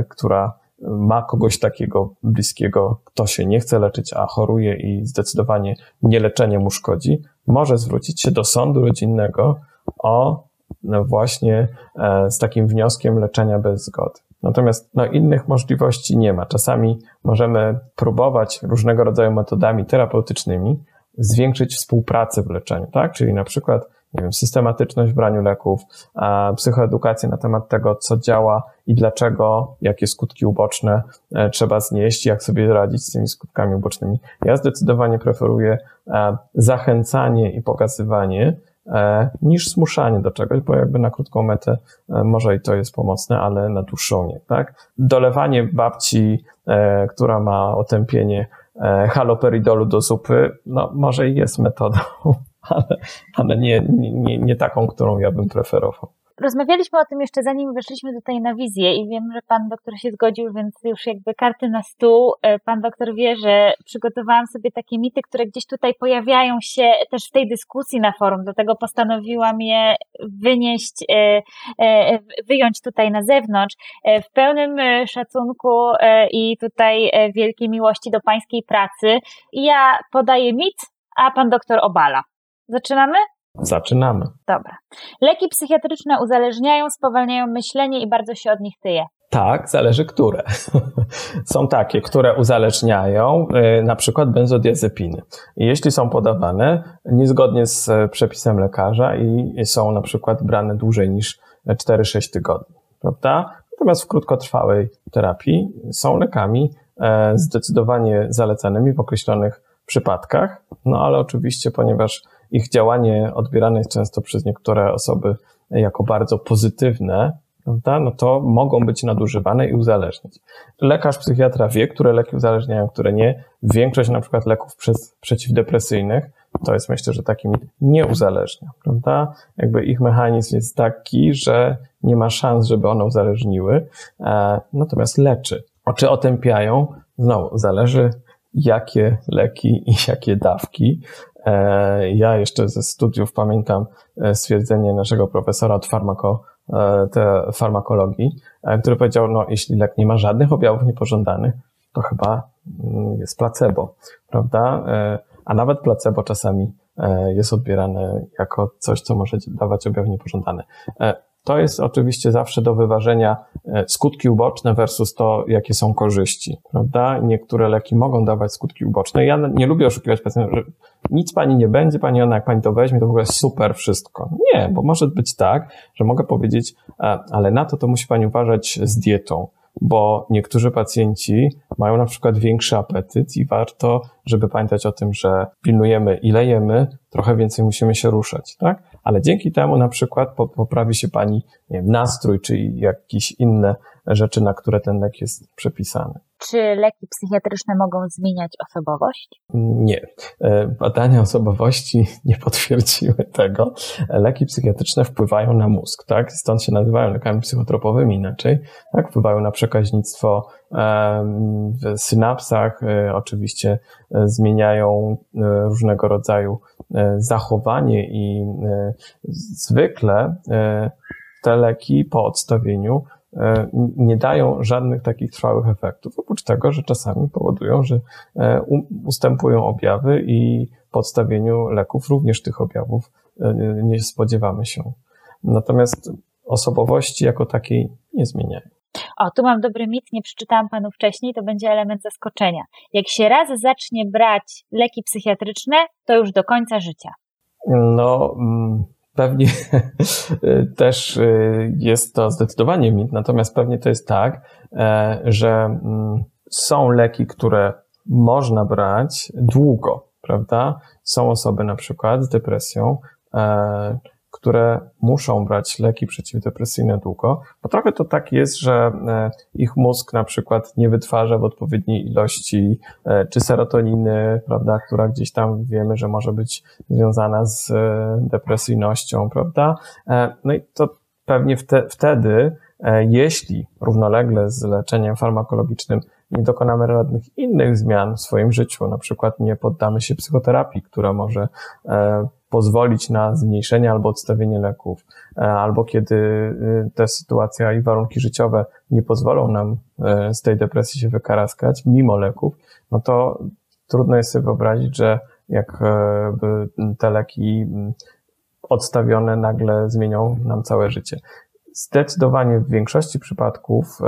[0.10, 6.60] która ma kogoś takiego bliskiego, kto się nie chce leczyć, a choruje i zdecydowanie nieleczenie
[6.60, 9.60] mu szkodzi, może zwrócić się do sądu rodzinnego
[9.98, 10.44] o
[10.84, 14.20] właśnie e, z takim wnioskiem leczenia bez zgody.
[14.44, 16.46] Natomiast no, innych możliwości nie ma.
[16.46, 20.84] Czasami możemy próbować różnego rodzaju metodami terapeutycznymi
[21.18, 23.14] zwiększyć współpracę w leczeniu, tak?
[23.14, 25.82] Czyli na przykład nie wiem, systematyczność w braniu leków,
[26.56, 31.02] psychoedukację na temat tego, co działa i dlaczego, jakie skutki uboczne
[31.36, 34.20] e, trzeba znieść, jak sobie radzić z tymi skutkami ubocznymi.
[34.46, 38.58] Ja zdecydowanie preferuję e, zachęcanie i pokazywanie
[39.42, 41.78] niż zmuszanie do czegoś, bo jakby na krótką metę
[42.10, 44.90] może i to jest pomocne, ale na dłuższą nie, tak?
[44.98, 46.44] Dolewanie babci,
[47.10, 48.48] która ma otępienie
[49.10, 52.00] haloperidolu do zupy, no może i jest metodą,
[52.70, 52.98] ale,
[53.36, 56.10] ale nie, nie, nie taką, którą ja bym preferował.
[56.44, 60.12] Rozmawialiśmy o tym jeszcze zanim weszliśmy tutaj na wizję i wiem, że pan doktor się
[60.12, 62.34] zgodził, więc już jakby karty na stół.
[62.42, 67.28] E, pan doktor wie, że przygotowałam sobie takie mity, które gdzieś tutaj pojawiają się też
[67.28, 69.96] w tej dyskusji na forum, dlatego postanowiłam je
[70.42, 71.42] wynieść, e,
[71.80, 73.76] e, wyjąć tutaj na zewnątrz
[74.30, 74.78] w pełnym
[75.08, 75.92] szacunku
[76.32, 79.20] i tutaj wielkiej miłości do pańskiej pracy.
[79.54, 80.78] Ja podaję mit,
[81.18, 82.24] a pan doktor obala.
[82.68, 83.18] Zaczynamy?
[83.56, 84.26] Zaczynamy.
[84.48, 84.78] Dobra.
[85.22, 89.04] Leki psychiatryczne uzależniają, spowalniają myślenie i bardzo się od nich tyje.
[89.30, 90.44] Tak, zależy które.
[91.54, 93.48] są takie, które uzależniają,
[93.80, 95.22] y, na przykład benzodiazepiny.
[95.58, 101.40] Jeśli są podawane niezgodnie z e, przepisem lekarza i są na przykład brane dłużej niż
[101.68, 103.56] 4-6 tygodni, prawda?
[103.72, 111.72] Natomiast w krótkotrwałej terapii są lekami e, zdecydowanie zalecanymi w określonych przypadkach, no ale oczywiście,
[111.72, 115.36] ponieważ ich działanie odbierane jest często przez niektóre osoby
[115.72, 120.40] jako bardzo pozytywne, prawda, no to mogą być nadużywane i uzależnić.
[120.82, 123.44] Lekarz, psychiatra wie, które leki uzależniają, które nie.
[123.64, 126.32] Większość na przykład leków przez, przeciwdepresyjnych
[126.66, 129.34] to jest myślę, że takim nie uzależnia, prawda?
[129.58, 133.88] Jakby ich mechanizm jest taki, że nie ma szans, żeby one uzależniły,
[134.20, 135.64] e, natomiast leczy.
[135.96, 136.88] Czy otępiają?
[137.18, 138.10] Znowu, zależy
[138.54, 141.02] jakie leki i jakie dawki.
[141.46, 143.86] E, ja jeszcze ze studiów pamiętam
[144.18, 148.32] e, stwierdzenie naszego profesora od farmako, e, te farmakologii,
[148.82, 151.54] który powiedział, no jeśli lek nie ma żadnych objawów niepożądanych,
[151.94, 152.50] to chyba
[152.84, 153.96] mm, jest placebo,
[154.30, 154.84] prawda?
[155.46, 156.74] A nawet placebo czasami
[157.36, 160.64] jest odbierane jako coś, co może dawać objawy niepożądane.
[161.44, 167.20] To jest oczywiście zawsze do wyważenia e, skutki uboczne versus to, jakie są korzyści, prawda?
[167.20, 169.26] Niektóre leki mogą dawać skutki uboczne.
[169.26, 170.64] Ja nie lubię oszukiwać pacjentów, że
[171.10, 174.30] nic pani nie będzie, pani ona, jak pani to weźmie, to w ogóle super wszystko.
[174.54, 178.26] Nie, bo może być tak, że mogę powiedzieć, e, ale na to to musi pani
[178.26, 179.48] uważać z dietą
[179.82, 185.48] bo niektórzy pacjenci mają na przykład większy apetyt i warto, żeby pamiętać o tym, że
[185.64, 188.84] pilnujemy ile jemy, trochę więcej musimy się ruszać, tak?
[189.04, 193.76] Ale dzięki temu na przykład poprawi się pani nie wiem, nastrój, czy jakieś inne
[194.08, 196.20] rzeczy, na które ten lek jest przepisany.
[196.50, 199.42] Czy leki psychiatryczne mogą zmieniać osobowość?
[199.54, 200.08] Nie.
[200.42, 203.74] E, badania osobowości nie potwierdziły tego.
[204.10, 206.32] Leki psychiatryczne wpływają na mózg, tak?
[206.32, 208.60] Stąd się nazywają lekami psychotropowymi inaczej.
[208.94, 209.10] Tak?
[209.10, 210.48] Wpływają na przekaźnictwo
[211.84, 213.80] w synapsach, e, oczywiście
[214.16, 215.18] e, zmieniają
[215.64, 216.60] różnego rodzaju
[217.18, 218.46] zachowanie i
[219.68, 220.36] zwykle
[221.44, 223.21] te leki po odstawieniu E,
[223.98, 228.00] nie dają żadnych takich trwałych efektów, oprócz tego, że czasami powodują, że
[228.36, 228.62] e,
[229.06, 234.92] ustępują objawy i po odstawieniu leków również tych objawów e, nie spodziewamy się.
[235.44, 236.12] Natomiast
[236.46, 238.70] osobowości jako takiej nie zmieniają.
[239.18, 242.64] O, tu mam dobry mit, nie przeczytałam panu wcześniej, to będzie element zaskoczenia.
[242.94, 247.10] Jak się raz zacznie brać leki psychiatryczne, to już do końca życia.
[247.68, 248.84] No, mm,
[249.16, 249.48] Pewnie
[250.78, 254.42] też y, jest to zdecydowanie mit, natomiast pewnie to jest tak,
[254.74, 257.74] e, że mm, są leki, które
[258.06, 260.80] można brać długo, prawda?
[261.04, 262.98] Są osoby na przykład z depresją,
[263.34, 264.00] e,
[264.42, 270.14] które muszą brać leki przeciwdepresyjne długo, bo trochę to tak jest, że e, ich mózg
[270.14, 275.98] na przykład nie wytwarza w odpowiedniej ilości e, czy serotoniny, prawda, która gdzieś tam wiemy,
[275.98, 279.76] że może być związana z e, depresyjnością, prawda?
[280.44, 280.90] No i to
[281.26, 281.56] pewnie
[281.90, 282.56] wtedy,
[283.10, 286.00] jeśli równolegle z leczeniem farmakologicznym
[286.32, 291.14] nie dokonamy żadnych innych zmian w swoim życiu, na przykład nie poddamy się psychoterapii, która
[291.14, 291.48] może
[292.52, 295.06] pozwolić na zmniejszenie albo odstawienie leków,
[295.38, 300.58] e, albo kiedy y, ta sytuacja i warunki życiowe nie pozwolą nam e, z tej
[300.58, 302.58] depresji się wykaraskać, mimo leków,
[302.92, 303.44] no to
[303.88, 307.66] trudno jest sobie wyobrazić, że jak e, te leki
[308.64, 311.18] odstawione nagle zmienią nam całe życie.
[311.74, 314.00] Zdecydowanie w większości przypadków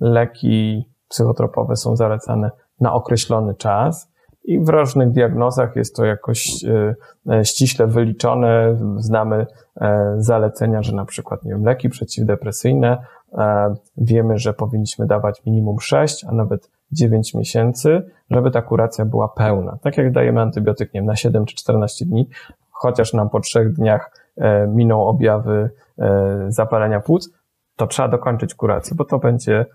[0.00, 2.50] leki psychotropowe są zalecane
[2.80, 4.10] na określony czas,
[4.44, 6.94] i w różnych diagnozach jest to jakoś e,
[7.32, 8.78] e, ściśle wyliczone.
[8.96, 9.46] Znamy
[9.80, 12.98] e, zalecenia, że na przykład nie wiem, leki przeciwdepresyjne
[13.96, 19.78] wiemy, że powinniśmy dawać minimum 6, a nawet 9 miesięcy, żeby ta kuracja była pełna.
[19.82, 22.28] Tak jak dajemy antybiotyk nie wiem, na 7 czy 14 dni,
[22.70, 24.10] chociaż nam po trzech dniach
[24.68, 25.70] miną objawy
[26.48, 27.30] zapalenia płuc,
[27.80, 29.66] to trzeba dokończyć kurację, bo to będzie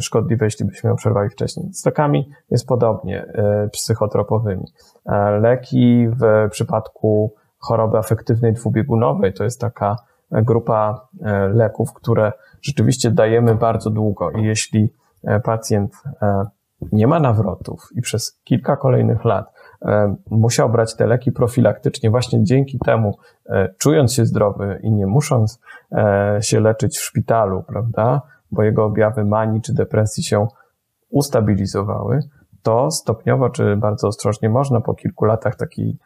[0.00, 1.72] szkodliwe, jeśli byśmy ją przerwali wcześniej.
[1.72, 3.26] Z lekami jest podobnie,
[3.72, 4.64] psychotropowymi.
[5.40, 9.96] Leki w przypadku choroby afektywnej dwubiegunowej to jest taka
[10.30, 11.08] grupa
[11.54, 14.92] leków, które rzeczywiście dajemy bardzo długo i jeśli
[15.44, 15.92] pacjent
[16.92, 19.52] nie ma nawrotów i przez kilka kolejnych lat
[19.82, 25.06] e, musiał brać te leki profilaktycznie, właśnie dzięki temu, e, czując się zdrowy i nie
[25.06, 25.60] musząc e,
[26.40, 30.46] się leczyć w szpitalu, prawda, bo jego objawy manii czy depresji się
[31.10, 32.20] ustabilizowały,
[32.62, 35.98] to stopniowo czy bardzo ostrożnie można po kilku latach takiej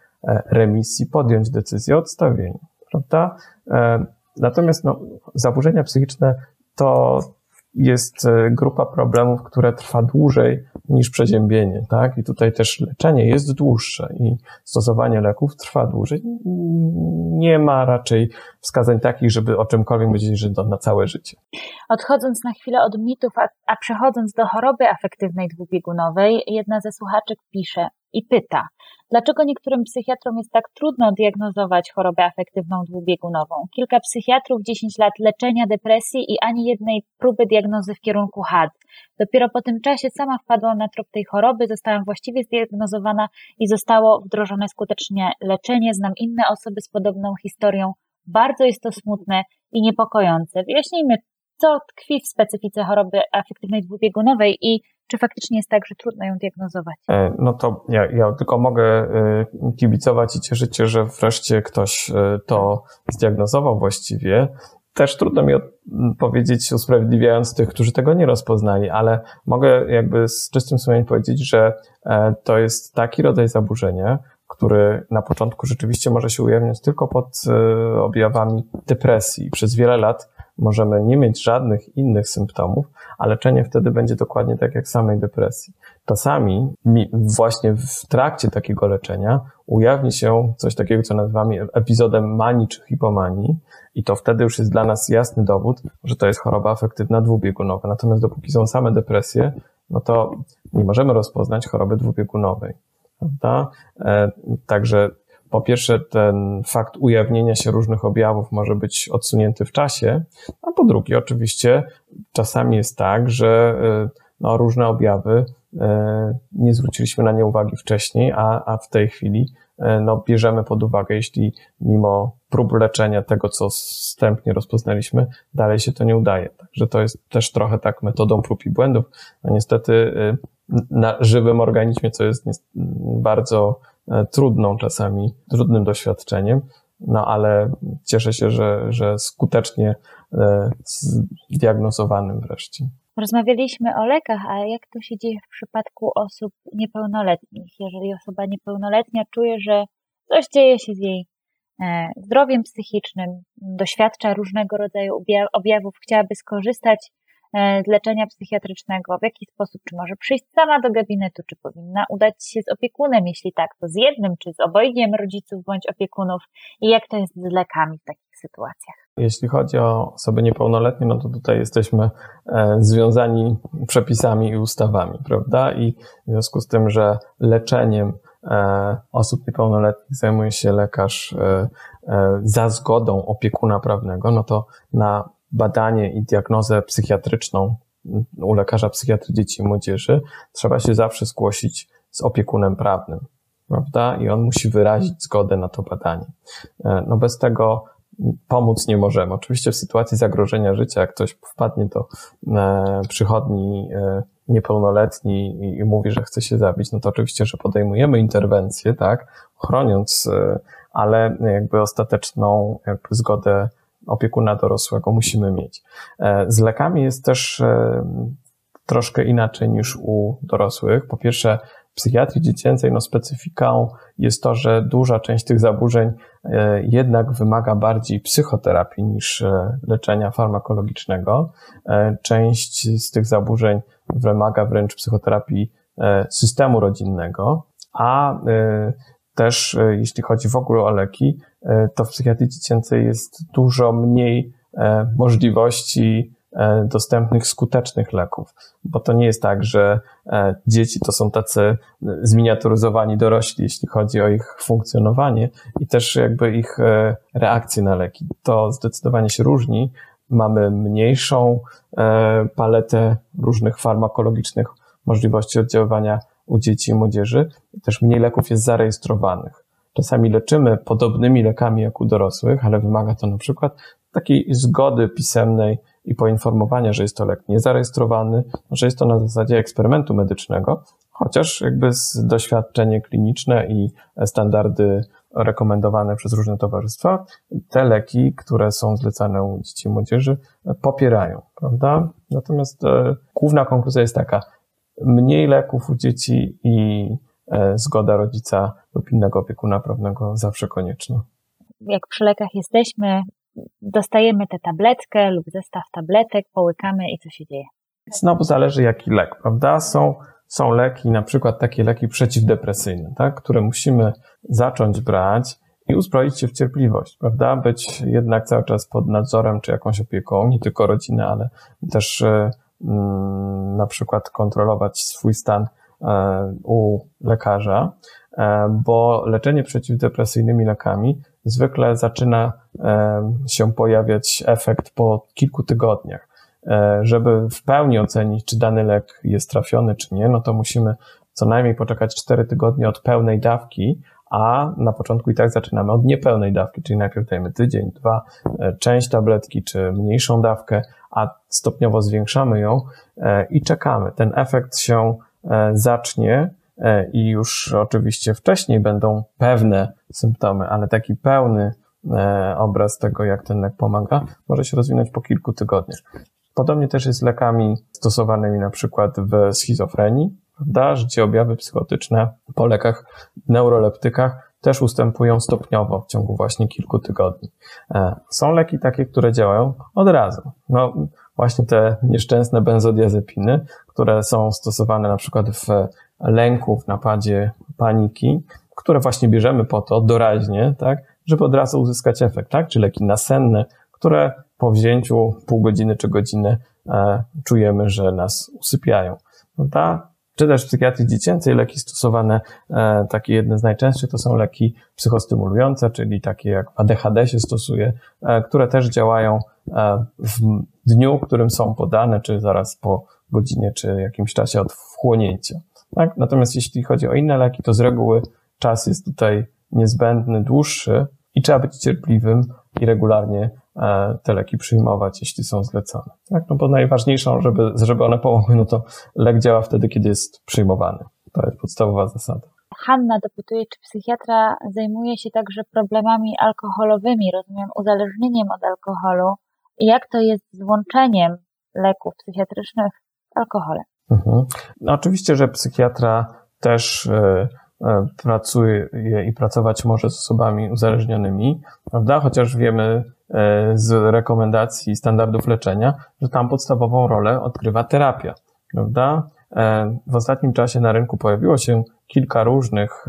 [0.51, 2.59] remisji podjąć decyzję o odstawieniu,
[2.91, 3.37] prawda?
[4.37, 5.01] Natomiast no,
[5.35, 6.35] zaburzenia psychiczne
[6.75, 7.21] to
[7.75, 12.19] jest e, grupa problemów, które trwa dłużej niż przeziębienie, tak?
[12.19, 16.23] I tutaj też leczenie jest dłuższe i stosowanie leków trwa dłużej.
[17.31, 21.37] Nie ma raczej wskazań takich, żeby o czymkolwiek powiedzieć, że na całe życie.
[21.89, 27.39] Odchodząc na chwilę od mitów, a, a przechodząc do choroby afektywnej dwubiegunowej, jedna ze słuchaczek
[27.51, 28.63] pisze i pyta,
[29.11, 33.55] Dlaczego niektórym psychiatrom jest tak trudno diagnozować chorobę afektywną dwubiegunową?
[33.77, 38.71] Kilka psychiatrów, 10 lat leczenia depresji i ani jednej próby diagnozy w kierunku HAD.
[39.21, 44.21] Dopiero po tym czasie sama wpadłam na trop tej choroby, zostałam właściwie zdiagnozowana i zostało
[44.21, 45.95] wdrożone skutecznie leczenie.
[45.95, 47.93] Znam inne osoby z podobną historią.
[48.27, 50.63] Bardzo jest to smutne i niepokojące.
[50.63, 51.15] Wyjaśnijmy,
[51.57, 56.35] co tkwi w specyfice choroby afektywnej dwubiegunowej i czy faktycznie jest tak, że trudno ją
[56.39, 56.95] diagnozować?
[57.09, 59.47] E, no to ja, ja tylko mogę e,
[59.79, 64.49] kibicować i cieszyć się, że wreszcie ktoś e, to zdiagnozował właściwie.
[64.95, 65.55] Też trudno mi
[66.19, 71.73] powiedzieć, usprawiedliwiając tych, którzy tego nie rozpoznali, ale mogę jakby z czystym sumieniem powiedzieć, że
[72.45, 77.43] to jest taki rodzaj zaburzenia, który na początku rzeczywiście może się ujawniać tylko pod
[78.03, 79.51] objawami depresji.
[79.51, 82.87] Przez wiele lat możemy nie mieć żadnych innych symptomów,
[83.19, 85.75] a leczenie wtedy będzie dokładnie tak jak samej depresji.
[86.05, 86.75] Czasami
[87.13, 93.57] właśnie w trakcie takiego leczenia ujawni się coś takiego, co nazywamy epizodem manii czy hipomanii
[93.95, 97.89] i to wtedy już jest dla nas jasny dowód, że to jest choroba afektywna dwubiegunowa.
[97.89, 99.53] Natomiast dopóki są same depresje,
[99.91, 100.31] no to
[100.73, 102.75] nie możemy rozpoznać choroby dwubiegunowej.
[103.19, 103.71] Prawda?
[104.01, 104.31] E,
[104.67, 105.11] także
[105.55, 110.25] po pierwsze, ten fakt ujawnienia się różnych objawów może być odsunięty w czasie,
[110.63, 111.83] a po drugie, oczywiście,
[112.33, 113.75] czasami jest tak, że
[114.07, 115.79] y, no, różne objawy y,
[116.53, 120.83] nie zwróciliśmy na nie uwagi wcześniej, a, a w tej chwili y, no, bierzemy pod
[120.83, 126.49] uwagę, jeśli mimo prób leczenia tego, co wstępnie rozpoznaliśmy, dalej się to nie udaje.
[126.49, 129.05] Także to jest też trochę tak metodą prób i błędów.
[129.45, 130.15] No niestety
[130.91, 132.47] na żywym organizmie, co jest
[133.23, 133.94] bardzo E,
[134.33, 136.61] trudną czasami, trudnym doświadczeniem,
[137.01, 137.73] no ale
[138.07, 139.95] cieszę się, że, że skutecznie
[140.33, 140.71] e,
[141.51, 142.85] zdiagnozowanym wreszcie.
[143.17, 147.73] Rozmawialiśmy o lekach, a jak to się dzieje w przypadku osób niepełnoletnich?
[147.81, 149.85] Jeżeli osoba niepełnoletnia czuje, że
[150.29, 151.27] coś dzieje się z jej
[151.83, 157.24] e, zdrowiem psychicznym, doświadcza różnego rodzaju objawów, chciałaby skorzystać E,
[157.55, 162.35] z leczenia psychiatrycznego, w jaki sposób, czy może przyjść sama do gabinetu, czy powinna udać
[162.47, 166.43] się z opiekunem, jeśli tak, to z jednym, czy z obojgiem rodziców bądź opiekunów
[166.81, 168.97] i jak to jest z lekami w takich sytuacjach.
[169.17, 172.11] Jeśli chodzi o osoby niepełnoletnie, no to tutaj jesteśmy
[172.47, 175.73] e, związani przepisami i ustawami, prawda?
[175.73, 175.93] I
[176.27, 178.13] w związku z tym, że leczeniem
[178.45, 181.35] e, osób niepełnoletnich zajmuje się lekarz
[182.43, 187.77] za zgodą opiekuna prawnego, no to na badanie i diagnozę psychiatryczną
[188.37, 190.21] u lekarza psychiatry dzieci i młodzieży,
[190.53, 193.21] trzeba się zawsze zgłosić z opiekunem prawnym,
[193.69, 194.17] prawda?
[194.17, 196.27] I on musi wyrazić zgodę na to badanie.
[196.85, 197.85] E, no bez tego
[198.49, 199.35] pomóc nie możemy.
[199.35, 202.09] Oczywiście w sytuacji zagrożenia życia, jak ktoś wpadnie do
[202.57, 208.19] e, przychodni e, niepełnoletni i, mówi, że chce się zabić, no to oczywiście, że podejmujemy
[208.19, 210.31] interwencję, tak, chroniąc,
[210.93, 213.69] ale jakby ostateczną jakby zgodę
[214.07, 215.83] opiekuna dorosłego musimy mieć.
[216.19, 218.05] E, z lekami jest też e,
[218.87, 221.07] troszkę inaczej niż u dorosłych.
[221.07, 221.59] Po pierwsze,
[221.93, 223.89] w psychiatrii dziecięcej no, specyfiką
[224.19, 226.11] jest to, że duża część tych zaburzeń
[226.45, 229.45] e, jednak wymaga bardziej psychoterapii niż
[229.89, 231.53] leczenia farmakologicznego.
[232.23, 233.81] Część z tych zaburzeń
[234.15, 235.73] wymaga wręcz psychoterapii
[236.31, 238.39] systemu rodzinnego, a
[239.35, 241.39] też jeśli chodzi w ogóle o leki,
[241.95, 248.55] to w psychiatrii dziecięcej jest dużo mniej e, możliwości e, dostępnych, skutecznych leków.
[248.85, 251.77] Bo to nie jest tak, że e, dzieci to są tacy
[252.23, 255.51] zminiaturyzowani dorośli, jeśli chodzi o ich funkcjonowanie
[255.81, 256.79] i też jakby ich
[257.35, 258.27] reakcje na leki.
[258.43, 259.93] To zdecydowanie się różni.
[260.31, 261.61] Mamy mniejszą
[262.57, 264.67] paletę różnych farmakologicznych
[265.07, 267.49] możliwości oddziaływania u dzieci i młodzieży.
[267.83, 269.64] Też mniej leków jest zarejestrowanych.
[269.95, 273.77] Czasami leczymy podobnymi lekami jak u dorosłych, ale wymaga to na przykład
[274.13, 279.59] takiej zgody pisemnej i poinformowania, że jest to lek niezarejestrowany, że jest to na zasadzie
[279.59, 283.91] eksperymentu medycznego, chociaż jakby z doświadczenie kliniczne i
[284.27, 287.25] standardy rekomendowane przez różne towarzystwa,
[287.69, 290.37] te leki, które są zlecane u dzieci i młodzieży,
[290.83, 292.09] popierają, prawda?
[292.31, 294.41] Natomiast e, główna konkluzja jest taka,
[295.01, 297.09] mniej leków u dzieci i
[297.75, 301.23] zgoda rodzica lub innego opiekuna prawnego zawsze konieczna.
[301.81, 303.23] Jak przy lekach jesteśmy,
[303.83, 307.65] dostajemy tę tabletkę lub zestaw tabletek, połykamy i co się dzieje?
[308.13, 309.81] Znowu zależy jaki lek, prawda?
[309.81, 310.15] Są,
[310.47, 313.35] są leki, na przykład takie leki przeciwdepresyjne, tak?
[313.35, 315.57] które musimy zacząć brać
[315.89, 317.57] i uzbroić się w cierpliwość, prawda?
[317.57, 321.49] Być jednak cały czas pod nadzorem czy jakąś opieką, nie tylko rodziny, ale
[321.93, 322.51] też e,
[322.85, 325.69] mm, na przykład kontrolować swój stan E,
[326.63, 327.93] u lekarza,
[328.39, 336.29] e, bo leczenie przeciwdepresyjnymi lekami zwykle zaczyna e, się pojawiać efekt po kilku tygodniach.
[337.03, 340.95] Żeby w pełni ocenić, czy dany lek jest trafiony, czy nie, no to musimy
[341.33, 346.05] co najmniej poczekać 4 tygodnie od pełnej dawki, a na początku i tak zaczynamy od
[346.05, 348.25] niepełnej dawki, czyli najpierw dajemy tydzień, dwa,
[348.81, 352.81] część tabletki czy mniejszą dawkę, a stopniowo zwiększamy ją
[353.51, 354.13] i czekamy.
[354.13, 355.34] Ten efekt się E,
[355.73, 361.75] zacznie e, i już oczywiście wcześniej będą pewne symptomy, ale taki pełny
[362.11, 366.01] e, obraz tego, jak ten lek pomaga, może się rozwinąć po kilku tygodniach.
[366.55, 373.05] Podobnie też jest lekami stosowanymi na przykład w schizofrenii, prawda, gdzie objawy psychotyczne po lekach
[373.49, 377.49] neuroleptykach też ustępują stopniowo w ciągu właśnie kilku tygodni.
[378.31, 380.43] Są leki takie, które działają od razu.
[380.69, 380.93] No,
[381.37, 385.67] właśnie te nieszczęsne benzodiazepiny, które są stosowane na przykład w
[386.21, 388.45] lęku, w napadzie paniki,
[388.77, 393.05] które właśnie bierzemy po to doraźnie, tak, żeby od razu uzyskać efekt, tak, czy leki
[393.05, 399.17] nasenne, które po wzięciu pół godziny czy godziny e, czujemy, że nas usypiają.
[399.59, 402.41] No ta, czy też w psychiatrii dziecięcej leki stosowane,
[402.71, 407.93] e, takie jedne z najczęstszych to są leki psychostymulujące, czyli takie jak ADHD się stosuje,
[408.23, 409.39] e, które też działają
[409.69, 410.39] e, w
[410.87, 413.05] dniu, którym są podane, czy zaraz po
[413.35, 415.55] godzinie, czy jakimś czasie od wchłonięcia.
[415.95, 416.17] Tak?
[416.17, 418.23] Natomiast jeśli chodzi o inne leki, to z reguły
[418.59, 422.41] czas jest tutaj niezbędny, dłuższy i trzeba być cierpliwym
[422.81, 426.13] i regularnie e, te leki przyjmować, jeśli są zlecone.
[426.29, 426.43] Tak?
[426.51, 428.83] No bo najważniejszą, żeby, żeby one pomogły, no to
[429.17, 431.05] lek działa wtedy, kiedy jest przyjmowany.
[431.33, 432.47] To jest podstawowa zasada.
[432.77, 439.35] Hanna dopytuje, czy psychiatra zajmuje się także problemami alkoholowymi, rozumiem, uzależnieniem od alkoholu.
[439.79, 441.37] Jak to jest z łączeniem
[441.75, 442.93] leków psychiatrycznych
[443.35, 443.83] alkoholem?
[444.11, 444.47] Mhm.
[444.81, 446.27] No oczywiście, że psychiatra
[446.61, 447.87] też y, y,
[448.23, 448.89] pracuje
[449.29, 451.61] i pracować może z osobami uzależnionymi,
[451.91, 452.21] prawda?
[452.21, 453.35] Chociaż wiemy y,
[453.75, 458.35] z rekomendacji standardów leczenia, że tam podstawową rolę odgrywa terapia,
[458.73, 459.23] prawda?
[460.07, 463.07] W ostatnim czasie na rynku pojawiło się kilka różnych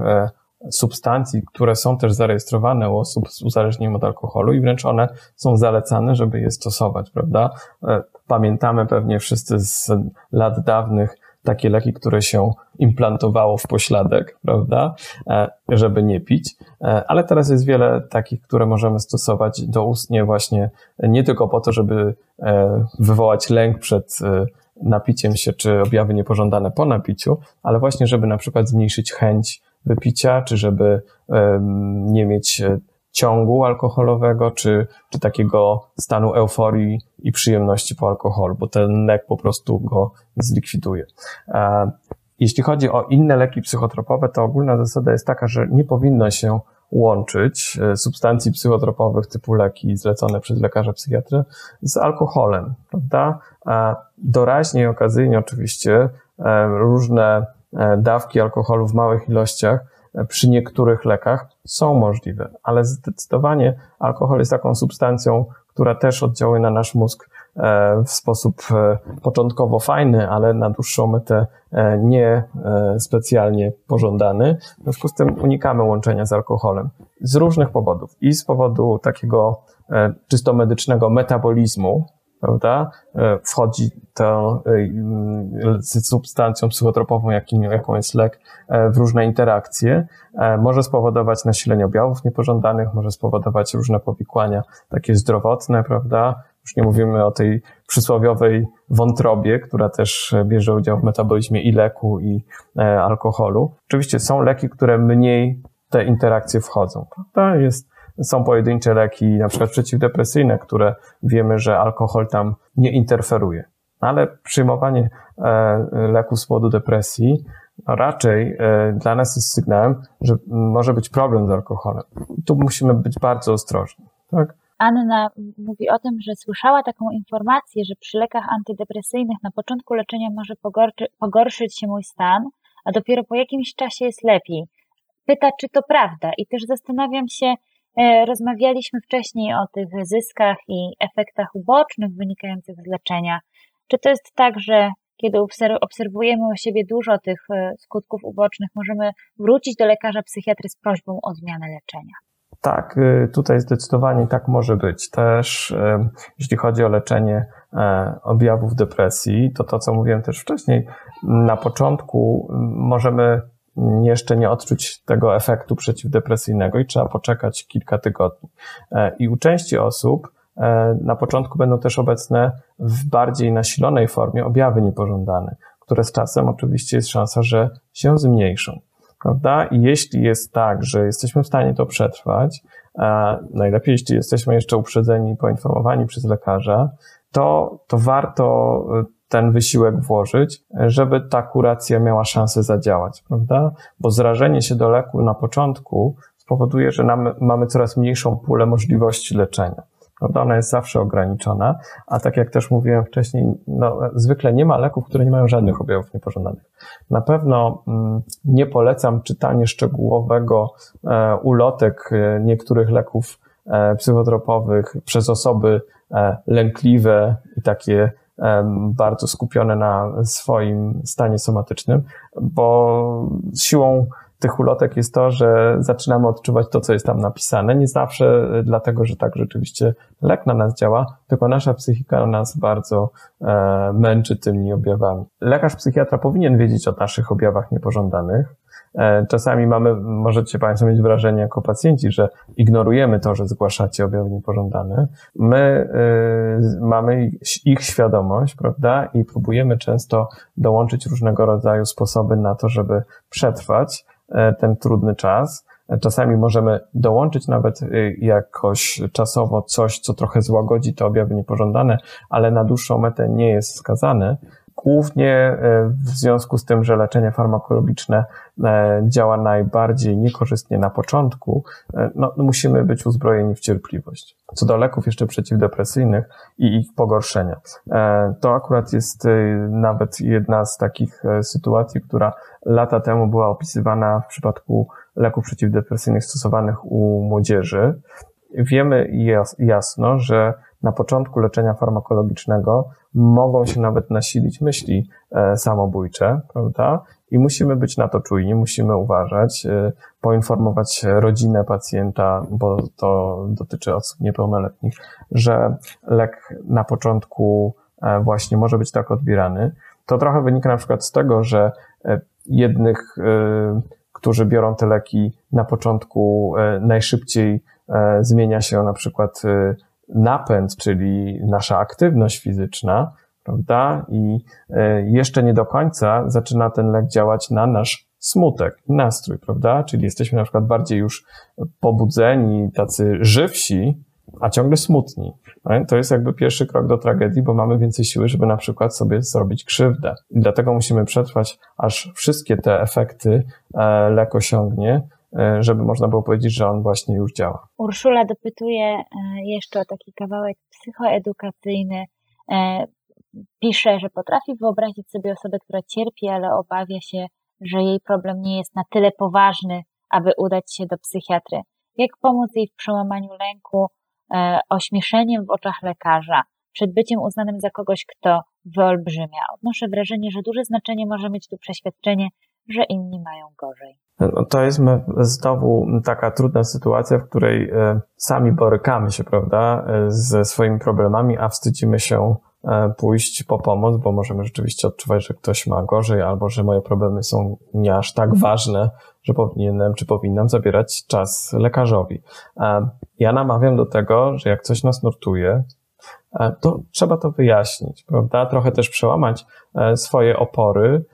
[0.72, 5.57] substancji, które są też zarejestrowane u osób z uzależnieniem od alkoholu i wręcz one są
[5.57, 7.49] zalecane, żeby je stosować, prawda?
[7.84, 9.91] E, pamiętamy pewnie wszyscy z
[10.32, 14.95] lat dawnych takie leki, które się implantowało w pośladek, prawda,
[15.28, 20.70] e, żeby nie pić, e, ale teraz jest wiele takich, które możemy stosować doustnie właśnie
[20.99, 22.16] nie tylko po to, żeby
[22.99, 24.20] wywołać lęk przed
[24.84, 30.42] napiciem się, czy objawy niepożądane po napiciu, ale właśnie, żeby na przykład zmniejszyć chęć wypicia,
[30.42, 31.02] czy żeby
[32.06, 32.80] nie mieć e,
[33.12, 39.38] ciągu alkoholowego, czy, czy takiego stanu euforii i przyjemności po alkoholu, bo ten lek po
[39.38, 41.06] prostu go zlikwiduje.
[42.40, 46.60] Jeśli chodzi o inne leki psychotropowe, to ogólna zasada jest taka, że nie powinno się
[46.92, 51.44] łączyć e, substancji psychotropowych typu leki zlecone przez lekarza psychiatry
[51.82, 53.40] z alkoholem, prawda?
[54.18, 56.10] Doraźnie i okazyjnie oczywiście
[56.68, 57.64] różne E,
[57.98, 64.52] dawki alkoholu w małych ilościach e, przy niektórych lekach są możliwe, ale zdecydowanie alkohol jest
[64.52, 68.62] taką substancją, która też oddziałuje na nasz mózg e, w sposób
[69.22, 71.48] początkowo fajny, ale na dłuższą metę
[72.00, 72.44] nie
[73.00, 74.58] specjalnie pożądany.
[74.80, 76.90] W związku z tym unikamy łączenia z alkoholem
[77.22, 78.16] z różnych powodów.
[78.22, 79.62] I z powodu takiego
[80.28, 82.06] czysto medycznego metabolizmu,
[82.46, 82.91] prawda?
[83.16, 90.08] E, wchodzi to e, z substancją psychotropową, jaką jest lek, e, w różne interakcje.
[90.60, 96.43] Może spowodować nasilenie objawów niepożądanych, może spowodować różne powikłania takie zdrowotne, prawda?
[96.62, 102.20] Już nie mówimy o tej przysłowiowej wątrobie, która też bierze udział w metabolizmie i leku,
[102.20, 102.46] i
[103.02, 103.76] alkoholu.
[103.88, 107.56] Oczywiście są leki, które mniej te interakcje wchodzą, prawda?
[107.56, 113.63] Jest są pojedyncze leki, na przykład przeciwdepresyjne, które wiemy, że alkohol tam nie interferuje.
[113.99, 117.45] Ale przyjmowanie e, leku z powodu depresji
[117.88, 122.03] raczej e, dla nas jest sygnałem, że może być problem z alkoholem.
[122.45, 124.05] Tu musimy być bardzo ostrożni.
[124.32, 124.53] Tak?
[124.78, 130.30] Anna mówi o tym, że słyszała taką informację, że przy lekach antydepresyjnych na początku leczenia
[130.36, 130.53] może
[131.20, 132.43] pogorszyć się mój stan,
[132.86, 134.63] a dopiero po jakimś czasie jest lepiej.
[135.26, 137.53] Pyta, czy to prawda, i też zastanawiam się,
[138.28, 143.39] rozmawialiśmy wcześniej o tych zyskach i efektach ubocznych wynikających z leczenia.
[143.88, 145.39] Czy to jest tak, że kiedy
[145.82, 151.20] obserwujemy u siebie dużo tych e, skutków ubocznych, możemy wrócić do lekarza psychiatry z prośbą
[151.24, 152.14] o zmianę leczenia?
[152.62, 155.10] Tak, y, tutaj zdecydowanie tak może być.
[155.10, 155.76] Też
[156.39, 160.88] jeśli chodzi o leczenie e, objawów depresji, to to, co mówiłem też wcześniej,
[161.24, 163.41] na początku możemy
[164.02, 168.50] jeszcze nie odczuć tego efektu przeciwdepresyjnego i trzeba poczekać kilka tygodni.
[168.92, 174.46] E, I u części osób e, na początku będą też obecne w bardziej nasilonej formie
[174.46, 178.80] objawy niepożądane, które z czasem oczywiście jest szansa, że się zmniejszą.
[179.22, 179.66] Prawda?
[179.66, 182.64] I jeśli jest tak, że jesteśmy w stanie to przetrwać,
[183.54, 186.90] najlepiej jeśli jesteśmy jeszcze uprzedzeni i poinformowani przez lekarza,
[187.32, 188.86] to, to warto
[189.30, 193.72] ten wysiłek włożyć, żeby ta kuracja miała szansę zadziałać, prawda?
[194.00, 199.38] Bo zrażenie się do leku na początku spowoduje, że nam, mamy coraz mniejszą pulę możliwości
[199.38, 199.84] leczenia.
[200.20, 200.42] Prawda?
[200.42, 205.06] Ona jest zawsze ograniczona, a tak jak też mówiłem wcześniej, no, zwykle nie ma leków,
[205.06, 206.64] które nie mają żadnych objawów niepożądanych.
[207.10, 210.74] Na pewno mm, nie polecam czytania szczegółowego
[211.04, 218.12] e, ulotek e, niektórych leków e, psychotropowych przez osoby e, lękliwe i takie
[218.90, 222.02] bardzo skupione na swoim stanie somatycznym,
[222.42, 223.30] bo
[223.60, 224.08] siłą
[224.40, 227.76] tych ulotek jest to, że zaczynamy odczuwać to, co jest tam napisane.
[227.76, 233.10] Nie zawsze dlatego, że tak rzeczywiście lek na nas działa, tylko nasza psychika nas bardzo
[233.42, 235.24] e, męczy tymi objawami.
[235.42, 238.64] Lekarz psychiatra powinien wiedzieć o naszych objawach niepożądanych, E,
[239.30, 245.08] czasami mamy, możecie Państwo mieć wrażenie jako pacjenci, że ignorujemy to, że zgłaszacie objawy niepożądane.
[245.36, 245.89] My
[246.78, 247.32] y, mamy
[247.66, 254.54] ich świadomość, prawda, i próbujemy często dołączyć różnego rodzaju sposoby na to, żeby przetrwać e,
[254.54, 255.66] ten trudny czas.
[256.02, 257.80] Czasami możemy dołączyć nawet
[258.18, 261.98] jakoś czasowo coś, co trochę złagodzi te objawy niepożądane,
[262.30, 264.38] ale na dłuższą metę nie jest wskazane
[264.86, 268.26] głównie e, w związku z tym, że leczenie farmakologiczne
[268.64, 271.64] e, działa najbardziej niekorzystnie na początku,
[271.94, 274.38] e, no, musimy być uzbrojeni w cierpliwość.
[274.56, 277.60] Co do leków jeszcze przeciwdepresyjnych i ich pogorszenia.
[278.42, 279.28] To akurat jest
[279.70, 282.34] nawet jedna z takich sytuacji, która
[282.66, 288.02] lata temu była opisywana w przypadku leków przeciwdepresyjnych stosowanych u młodzieży.
[288.54, 289.12] Wiemy
[289.60, 290.54] jasno, że
[290.84, 297.02] na początku leczenia farmakologicznego mogą się nawet nasilić myśli e, samobójcze, prawda?
[297.32, 303.96] I musimy być na to czujni, musimy uważać, e, poinformować rodzinę pacjenta, bo to dotyczy
[303.96, 304.94] osób niepełnoletnich,
[305.32, 309.72] że lek na początku e, właśnie może być tak odbierany.
[310.06, 311.72] To trochę wynika na przykład z tego, że
[312.46, 313.16] jednych,
[314.14, 317.64] którzy biorą te leki na początku najszybciej
[318.22, 319.42] zmienia się na przykład
[320.10, 323.12] napęd, czyli nasza aktywność fizyczna,
[323.43, 324.06] prawda?
[324.10, 324.38] I
[324.70, 329.84] e, jeszcze nie do końca zaczyna ten lek działać na nasz smutek, nastrój, prawda?
[329.84, 331.26] Czyli jesteśmy na przykład bardziej już
[331.80, 334.03] pobudzeni, tacy żywsi,
[334.41, 335.34] a ciągle smutni.
[335.88, 339.22] To jest jakby pierwszy krok do tragedii, bo mamy więcej siły, żeby na przykład sobie
[339.22, 340.16] zrobić krzywdę.
[340.30, 343.43] I dlatego musimy przetrwać, aż wszystkie te efekty
[343.74, 345.08] e, lek osiągnie,
[345.60, 347.68] żeby można było powiedzieć, że on właśnie już działa.
[347.78, 349.04] Urszula dopytuje e,
[349.44, 352.06] jeszcze o taki kawałek psychoedukacyjny.
[352.52, 352.86] E,
[353.60, 357.26] pisze, że potrafi wyobrazić sobie osobę, która cierpi, ale obawia się,
[357.62, 361.62] że jej problem nie jest na tyle poważny, aby udać się do psychiatry.
[361.98, 363.88] Jak pomóc jej w przełamaniu lęku
[364.70, 369.40] ośmieszeniem w oczach lekarza, przed byciem uznanym za kogoś, kto wyolbrzymia?
[369.54, 372.28] Odnoszę wrażenie, że duże znaczenie może mieć tu przeświadczenie,
[372.70, 373.97] że inni mają gorzej.
[374.20, 374.82] No to jest
[375.18, 381.38] znowu taka trudna sytuacja, w której e, sami borykamy się, prawda, e, ze swoimi problemami,
[381.38, 386.22] a wstydzimy się e, pójść po pomoc, bo możemy rzeczywiście odczuwać, że ktoś ma gorzej,
[386.22, 388.89] albo że moje problemy są nie aż tak ważne,
[389.24, 392.22] że powinienem czy powinnam zabierać czas lekarzowi.
[393.20, 395.63] Ja namawiam do tego, że jak coś nas nurtuje,
[396.61, 398.45] to trzeba to wyjaśnić, prawda?
[398.45, 399.45] Trochę też przełamać
[399.95, 401.05] swoje opory,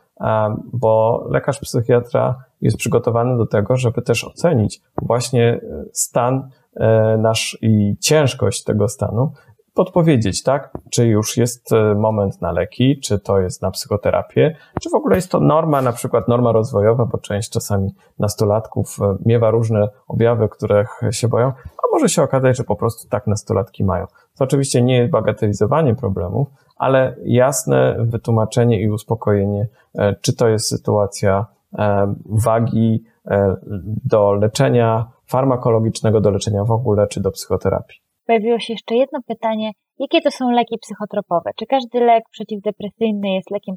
[0.73, 5.61] bo lekarz psychiatra jest przygotowany do tego, żeby też ocenić właśnie e,
[5.93, 9.31] stan e, nasz i ciężkość tego stanu,
[9.73, 14.89] podpowiedzieć, tak, czy już jest e, moment na leki, czy to jest na psychoterapię, czy
[14.89, 19.89] w ogóle jest to norma, na przykład norma rozwojowa, bo część czasami nastolatków miewa różne
[20.07, 24.05] objawy, których się boją, a może się okazać, że po prostu tak nastolatki mają.
[24.37, 26.47] To oczywiście nie jest bagatelizowanie problemów,
[26.81, 29.67] ale jasne wytłumaczenie i uspokojenie,
[30.21, 31.45] czy to jest sytuacja
[31.79, 33.55] E, wagi e,
[34.05, 37.97] do leczenia farmakologicznego, do leczenia w ogóle, czy do psychoterapii.
[38.25, 39.71] Pojawiło się jeszcze jedno pytanie.
[39.99, 41.51] Jakie to są leki psychotropowe?
[41.55, 43.75] Czy każdy lek przeciwdepresyjny jest lekiem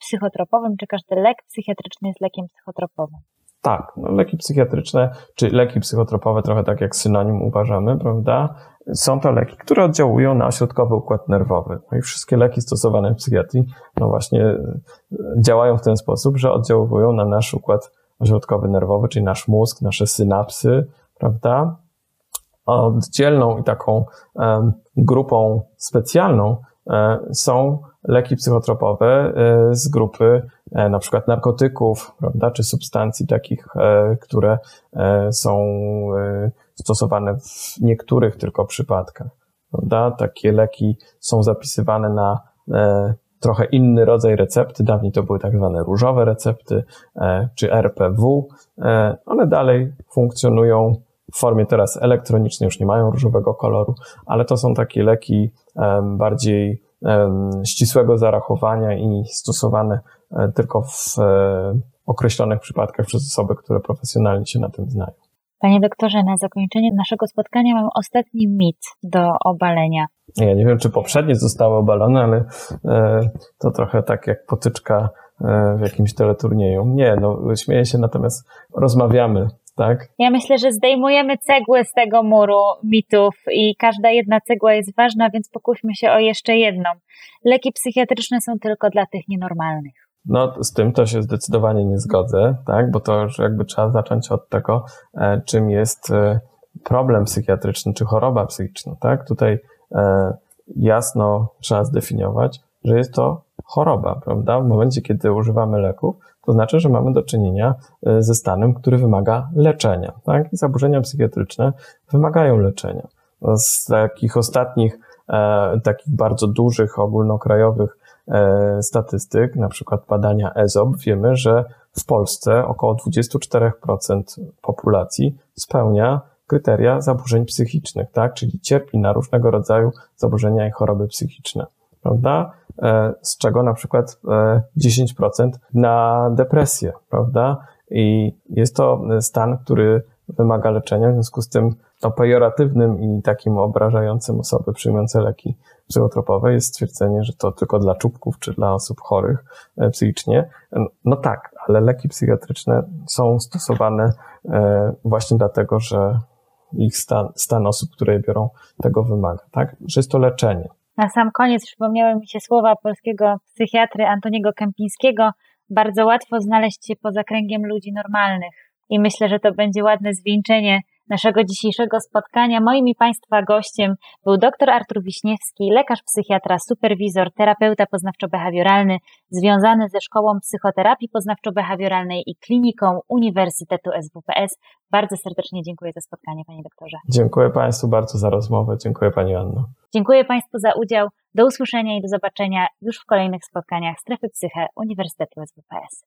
[0.00, 3.20] psychotropowym, czy każdy lek psychiatryczny jest lekiem psychotropowym?
[3.64, 8.54] Tak, no leki psychiatryczne, czy leki psychotropowe, trochę tak jak synonim uważamy, prawda?
[8.94, 11.78] Są to leki, które oddziałują na ośrodkowy układ nerwowy.
[11.92, 13.64] No i wszystkie leki stosowane w psychiatrii,
[14.00, 14.80] no właśnie e,
[15.40, 20.06] działają w ten sposób, że oddziałują na nasz układ ośrodkowy nerwowy, czyli nasz mózg, nasze
[20.06, 20.86] synapsy,
[21.18, 21.76] prawda?
[22.66, 24.04] Oddzielną i taką
[24.34, 26.56] um, grupą specjalną
[27.32, 27.78] są
[28.08, 34.58] leki psychotropowe e, z grupy e, na przykład narkotyków, prawda, czy substancji takich, e, które
[35.30, 35.66] są
[36.74, 39.28] stosowane w niektórych tylko przypadkach,
[39.70, 40.10] prawda.
[40.10, 42.40] Takie leki są zapisywane na
[43.40, 44.84] trochę inny rodzaj recepty.
[44.84, 46.84] Dawniej to były tak zwane różowe recepty,
[47.54, 48.48] czy RPW.
[49.26, 50.94] One dalej funkcjonują
[51.34, 53.94] w formie teraz elektronicznej, już nie mają różowego koloru,
[54.26, 55.50] ale to są takie leki
[56.02, 56.82] bardziej
[57.66, 64.58] ścisłego zarachowania i stosowane e, tylko w e, określonych przypadkach przez osoby, które profesjonalnie się
[64.58, 65.12] na tym znają.
[65.58, 70.06] Panie doktorze, na zakończenie naszego spotkania mam ostatni mit do obalenia.
[70.36, 72.44] Ja nie wiem, czy poprzednie zostały obalone, ale
[72.84, 73.20] e,
[73.58, 75.08] to trochę tak jak potyczka
[75.76, 76.84] w jakimś teleturnieju.
[76.86, 80.08] Nie, no śmieję się, natomiast rozmawiamy tak?
[80.18, 85.30] Ja myślę, że zdejmujemy cegły z tego muru mitów i każda jedna cegła jest ważna,
[85.30, 86.90] więc pokuśmy się o jeszcze jedną.
[87.44, 89.94] Leki psychiatryczne są tylko dla tych nienormalnych.
[90.26, 92.90] No, z tym to się zdecydowanie nie zgodzę, tak?
[92.90, 96.40] Bo to już jakby trzeba zacząć od tego, e, czym jest e,
[96.84, 99.28] problem psychiatryczny czy choroba psychiczna, tak?
[99.28, 99.58] Tutaj
[99.94, 100.32] e,
[100.76, 104.60] jasno trzeba zdefiniować, że jest to choroba, prawda?
[104.60, 107.74] W momencie, kiedy używamy leków, to znaczy, że mamy do czynienia
[108.06, 110.12] e, ze stanem, który wymaga leczenia.
[110.24, 110.52] Tak?
[110.52, 111.72] I zaburzenia psychiatryczne
[112.12, 113.08] wymagają leczenia.
[113.56, 114.98] Z takich ostatnich,
[115.28, 117.98] e, takich bardzo dużych, ogólnokrajowych
[118.28, 124.22] e, statystyk, na przykład badania EZOP, wiemy, że w Polsce około 24%
[124.62, 128.34] populacji spełnia kryteria zaburzeń psychicznych, tak?
[128.34, 131.66] czyli cierpi na różnego rodzaju zaburzenia i choroby psychiczne
[132.04, 132.52] prawda?
[132.82, 134.20] E, z czego na przykład
[134.76, 137.66] 10% e, na depresję, prawda?
[137.90, 143.58] I jest to stan, który wymaga leczenia, w związku z tym no, pejoratywnym i takim
[143.58, 149.00] obrażającym osoby przyjmujące leki psychotropowe jest stwierdzenie, że to tylko dla czubków czy dla osób
[149.00, 149.44] chorych
[149.76, 150.50] e, psychicznie.
[151.04, 154.12] No tak, ale leki psychiatryczne są stosowane
[155.04, 156.18] właśnie dlatego, że
[156.72, 158.50] ich stan, stan osób, które je biorą,
[158.82, 159.76] tego wymaga, tak?
[159.86, 160.68] Że jest to leczenie.
[160.96, 165.30] Na sam koniec przypomniały mi się słowa polskiego psychiatry Antoniego Kępińskiego.
[165.70, 168.54] Bardzo łatwo znaleźć się poza kręgiem ludzi normalnych.
[168.88, 172.60] I myślę, że to będzie ładne zwieńczenie naszego dzisiejszego spotkania.
[172.60, 173.94] Moim i Państwa gościem
[174.24, 178.96] był dr Artur Wiśniewski, lekarz psychiatra, superwizor, terapeuta poznawczo-behawioralny,
[179.30, 184.58] związany ze Szkołą Psychoterapii Poznawczo-Behawioralnej i Kliniką Uniwersytetu SWPS.
[184.90, 186.96] Bardzo serdecznie dziękuję za spotkanie, panie doktorze.
[187.08, 188.76] Dziękuję Państwu bardzo za rozmowę.
[188.82, 189.64] Dziękuję Pani Anno.
[189.94, 191.08] Dziękuję Państwu za udział.
[191.34, 196.04] Do usłyszenia i do zobaczenia już w kolejnych spotkaniach Strefy Psyche Uniwersytetu SWPS.